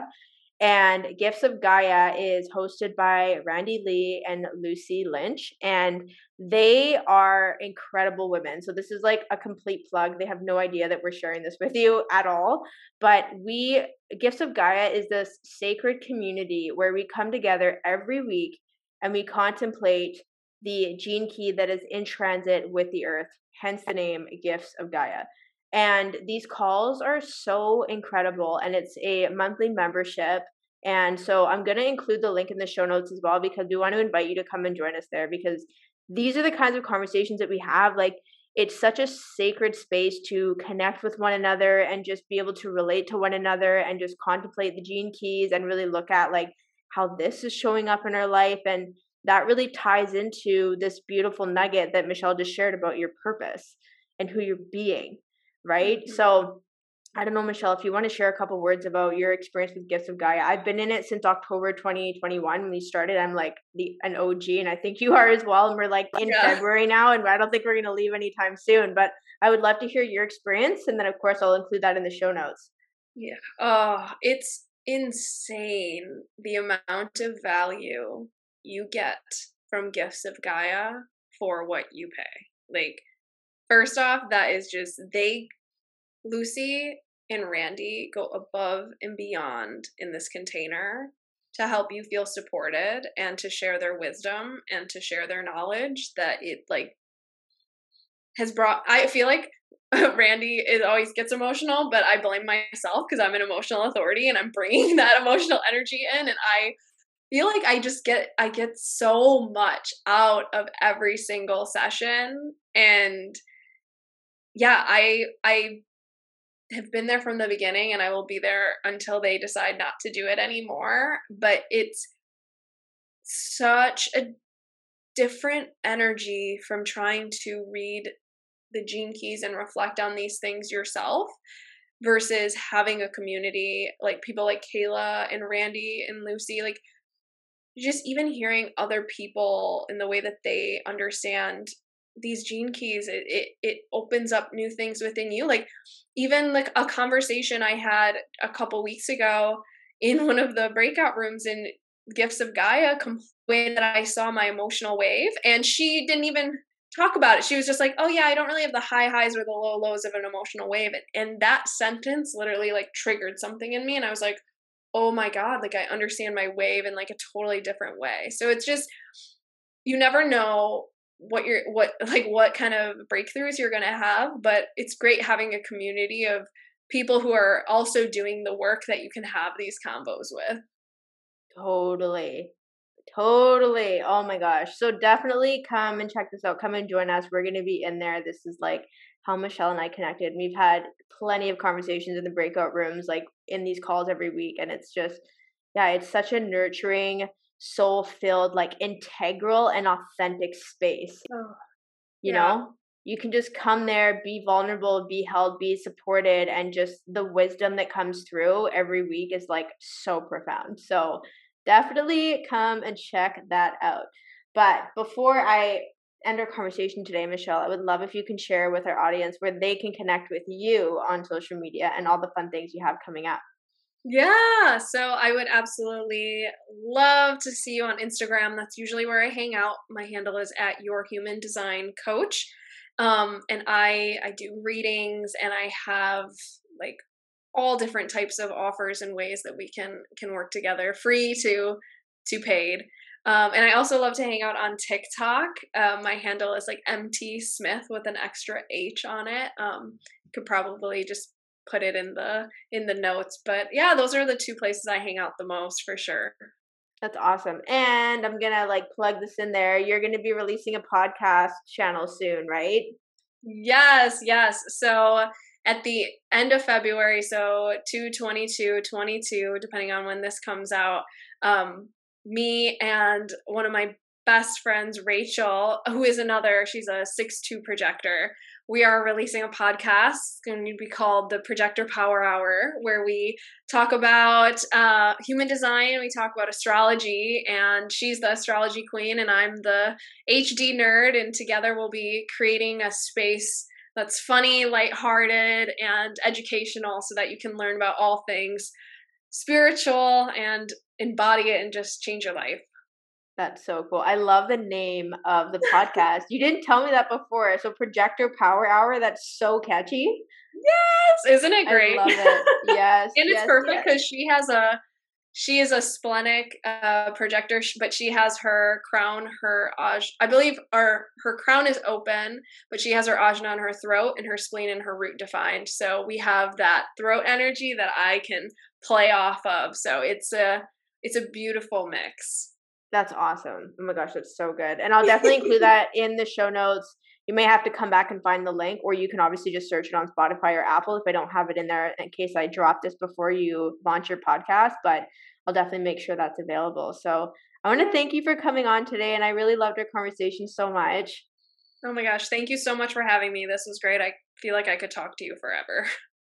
[0.62, 5.52] And Gifts of Gaia is hosted by Randy Lee and Lucy Lynch.
[5.60, 6.08] And
[6.38, 8.62] they are incredible women.
[8.62, 10.20] So this is like a complete plug.
[10.20, 12.62] They have no idea that we're sharing this with you at all.
[13.00, 13.84] But we,
[14.20, 18.60] Gifts of Gaia is this sacred community where we come together every week
[19.02, 20.16] and we contemplate
[20.62, 23.26] the gene key that is in transit with the earth,
[23.60, 25.24] hence the name Gifts of Gaia.
[25.72, 28.58] And these calls are so incredible.
[28.62, 30.42] And it's a monthly membership.
[30.84, 33.66] And so I'm going to include the link in the show notes as well because
[33.70, 35.64] we want to invite you to come and join us there because
[36.08, 37.96] these are the kinds of conversations that we have.
[37.96, 38.16] Like,
[38.54, 42.70] it's such a sacred space to connect with one another and just be able to
[42.70, 46.50] relate to one another and just contemplate the gene keys and really look at like
[46.92, 48.88] how this is showing up in our life and
[49.24, 53.76] that really ties into this beautiful nugget that Michelle just shared about your purpose
[54.18, 55.16] and who you're being
[55.64, 55.98] right?
[55.98, 56.14] Mm-hmm.
[56.14, 56.62] So
[57.14, 59.74] I don't know, Michelle, if you want to share a couple words about your experience
[59.76, 60.40] with Gifts of Gaia.
[60.40, 63.18] I've been in it since October 2021 when we started.
[63.18, 65.68] I'm like the an OG, and I think you are as well.
[65.68, 66.40] And we're like in yeah.
[66.54, 68.94] February now, and I don't think we're going to leave anytime soon.
[68.94, 69.10] But
[69.42, 72.04] I would love to hear your experience, and then of course I'll include that in
[72.04, 72.70] the show notes.
[73.14, 73.34] Yeah.
[73.60, 78.28] Oh, it's insane the amount of value
[78.62, 79.20] you get
[79.68, 80.92] from Gifts of Gaia
[81.38, 82.80] for what you pay.
[82.80, 83.02] Like
[83.72, 85.48] First off, that is just they
[86.26, 87.00] Lucy
[87.30, 91.08] and Randy go above and beyond in this container
[91.54, 96.12] to help you feel supported and to share their wisdom and to share their knowledge
[96.18, 96.98] that it like
[98.36, 99.48] has brought I feel like
[99.94, 104.36] Randy is always gets emotional, but I blame myself because I'm an emotional authority and
[104.36, 106.74] I'm bringing that emotional energy in and I
[107.30, 113.34] feel like I just get I get so much out of every single session and
[114.54, 115.80] yeah, I I
[116.72, 119.94] have been there from the beginning and I will be there until they decide not
[120.00, 122.08] to do it anymore, but it's
[123.24, 124.28] such a
[125.14, 128.04] different energy from trying to read
[128.72, 131.30] the gene keys and reflect on these things yourself
[132.02, 136.80] versus having a community like people like Kehla and Randy and Lucy like
[137.78, 141.68] just even hearing other people in the way that they understand
[142.20, 145.46] these gene keys it, it it opens up new things within you.
[145.46, 145.66] Like
[146.16, 149.62] even like a conversation i had a couple weeks ago
[150.00, 151.66] in one of the breakout rooms in
[152.14, 156.52] gifts of gaia complained that i saw my emotional wave and she didn't even
[156.94, 157.44] talk about it.
[157.44, 159.50] She was just like oh yeah i don't really have the high highs or the
[159.50, 163.86] low lows of an emotional wave and, and that sentence literally like triggered something in
[163.86, 164.38] me and i was like
[164.94, 168.28] oh my god like i understand my wave in like a totally different way.
[168.30, 168.88] So it's just
[169.84, 170.86] you never know
[171.28, 175.22] what you're what like what kind of breakthroughs you're going to have but it's great
[175.22, 176.42] having a community of
[176.92, 180.58] people who are also doing the work that you can have these combos with.
[181.56, 182.50] Totally.
[183.16, 184.00] Totally.
[184.06, 184.76] Oh my gosh.
[184.76, 186.60] So definitely come and check this out.
[186.60, 187.26] Come and join us.
[187.32, 188.22] We're going to be in there.
[188.22, 188.82] This is like
[189.24, 190.34] how michelle and i connected.
[190.36, 190.82] We've had
[191.18, 194.92] plenty of conversations in the breakout rooms like in these calls every week and it's
[194.92, 195.20] just
[195.76, 197.28] yeah it's such a nurturing
[197.62, 201.22] soul filled, like integral and authentic space.
[201.32, 201.54] Oh,
[202.20, 202.38] you yeah.
[202.40, 207.24] know, you can just come there, be vulnerable, be held, be supported, and just the
[207.24, 210.80] wisdom that comes through every week is like so profound.
[210.80, 211.22] So
[211.64, 214.06] definitely come and check that out.
[214.56, 215.82] But before I
[216.26, 219.36] end our conversation today, Michelle, I would love if you can share with our audience
[219.38, 222.84] where they can connect with you on social media and all the fun things you
[222.84, 223.40] have coming up.
[224.04, 226.44] Yeah, so I would absolutely
[226.84, 228.56] love to see you on Instagram.
[228.56, 229.76] That's usually where I hang out.
[229.90, 232.48] My handle is at your human design coach.
[232.98, 236.26] Um, and I I do readings and I have
[236.80, 236.96] like
[237.54, 241.76] all different types of offers and ways that we can can work together, free to
[242.28, 242.82] to paid.
[243.24, 245.50] Um, and I also love to hang out on TikTok.
[245.76, 249.50] Uh, my handle is like MT Smith with an extra H on it.
[249.60, 249.98] Um,
[250.34, 251.32] could probably just
[251.70, 254.98] put it in the in the notes but yeah those are the two places i
[254.98, 256.34] hang out the most for sure.
[257.00, 259.78] That's awesome and i'm gonna like plug this in there.
[259.78, 262.82] You're gonna be releasing a podcast channel soon right?
[263.42, 265.26] Yes yes so
[265.64, 271.02] at the end of february so 222 22 depending on when this comes out
[271.42, 271.88] um
[272.24, 273.94] me and one of my
[274.26, 278.32] best friends rachel who is another she's a six two projector
[278.68, 280.38] we are releasing a podcast.
[280.46, 283.36] Going to be called the Projector Power Hour, where we
[283.70, 289.30] talk about uh, human design, we talk about astrology, and she's the astrology queen, and
[289.30, 289.96] I'm the
[290.30, 293.66] HD nerd, and together we'll be creating a space
[293.96, 298.70] that's funny, lighthearted, and educational so that you can learn about all things
[299.28, 302.60] spiritual and embody it and just change your life.
[303.42, 304.04] That's so cool.
[304.06, 306.22] I love the name of the podcast.
[306.30, 307.58] you didn't tell me that before.
[307.58, 310.06] So Projector Power Hour, that's so catchy.
[310.54, 311.98] Yes, isn't it great?
[311.98, 312.46] I love it.
[312.66, 313.10] Yes.
[313.16, 314.04] and yes, it's perfect because yes.
[314.04, 314.80] she has a
[315.32, 320.60] she is a splenic uh, projector, but she has her crown, her aj, I believe,
[320.72, 324.36] or her crown is open, but she has her ajna on her throat and her
[324.36, 325.68] spleen and her root defined.
[325.68, 328.50] So we have that throat energy that I can
[328.84, 329.74] play off of.
[329.76, 330.62] So it's a
[331.02, 332.51] it's a beautiful mix.
[332.92, 333.72] That's awesome.
[333.80, 334.78] Oh my gosh, that's so good.
[334.78, 336.96] And I'll definitely include that in the show notes.
[337.26, 339.70] You may have to come back and find the link, or you can obviously just
[339.70, 342.32] search it on Spotify or Apple if I don't have it in there in case
[342.36, 344.72] I drop this before you launch your podcast.
[344.84, 345.04] But
[345.46, 346.92] I'll definitely make sure that's available.
[347.00, 347.32] So
[347.64, 350.48] I want to thank you for coming on today, and I really loved our conversation
[350.48, 351.24] so much.
[351.84, 353.46] Oh my gosh, thank you so much for having me.
[353.46, 354.00] This was great.
[354.00, 355.88] I feel like I could talk to you forever.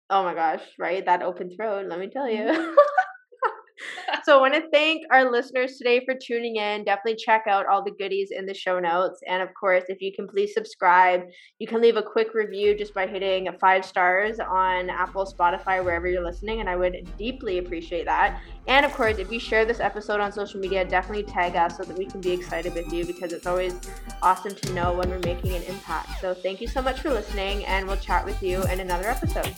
[0.10, 1.04] Oh my gosh, right?
[1.04, 2.44] That open throat, let me tell you.
[2.44, 2.76] Mm-hmm.
[4.24, 6.84] so I want to thank our listeners today for tuning in.
[6.84, 9.22] Definitely check out all the goodies in the show notes.
[9.28, 11.24] And of course, if you can please subscribe,
[11.60, 16.08] you can leave a quick review just by hitting five stars on Apple, Spotify, wherever
[16.08, 16.60] you're listening.
[16.60, 18.42] And I would deeply appreciate that.
[18.68, 21.84] And of course, if you share this episode on social media, definitely tag us so
[21.84, 23.76] that we can be excited with you because it's always
[24.22, 26.22] awesome to know when we're making an impact.
[26.22, 29.54] So thank you so much for listening, and we'll chat with you in another episode.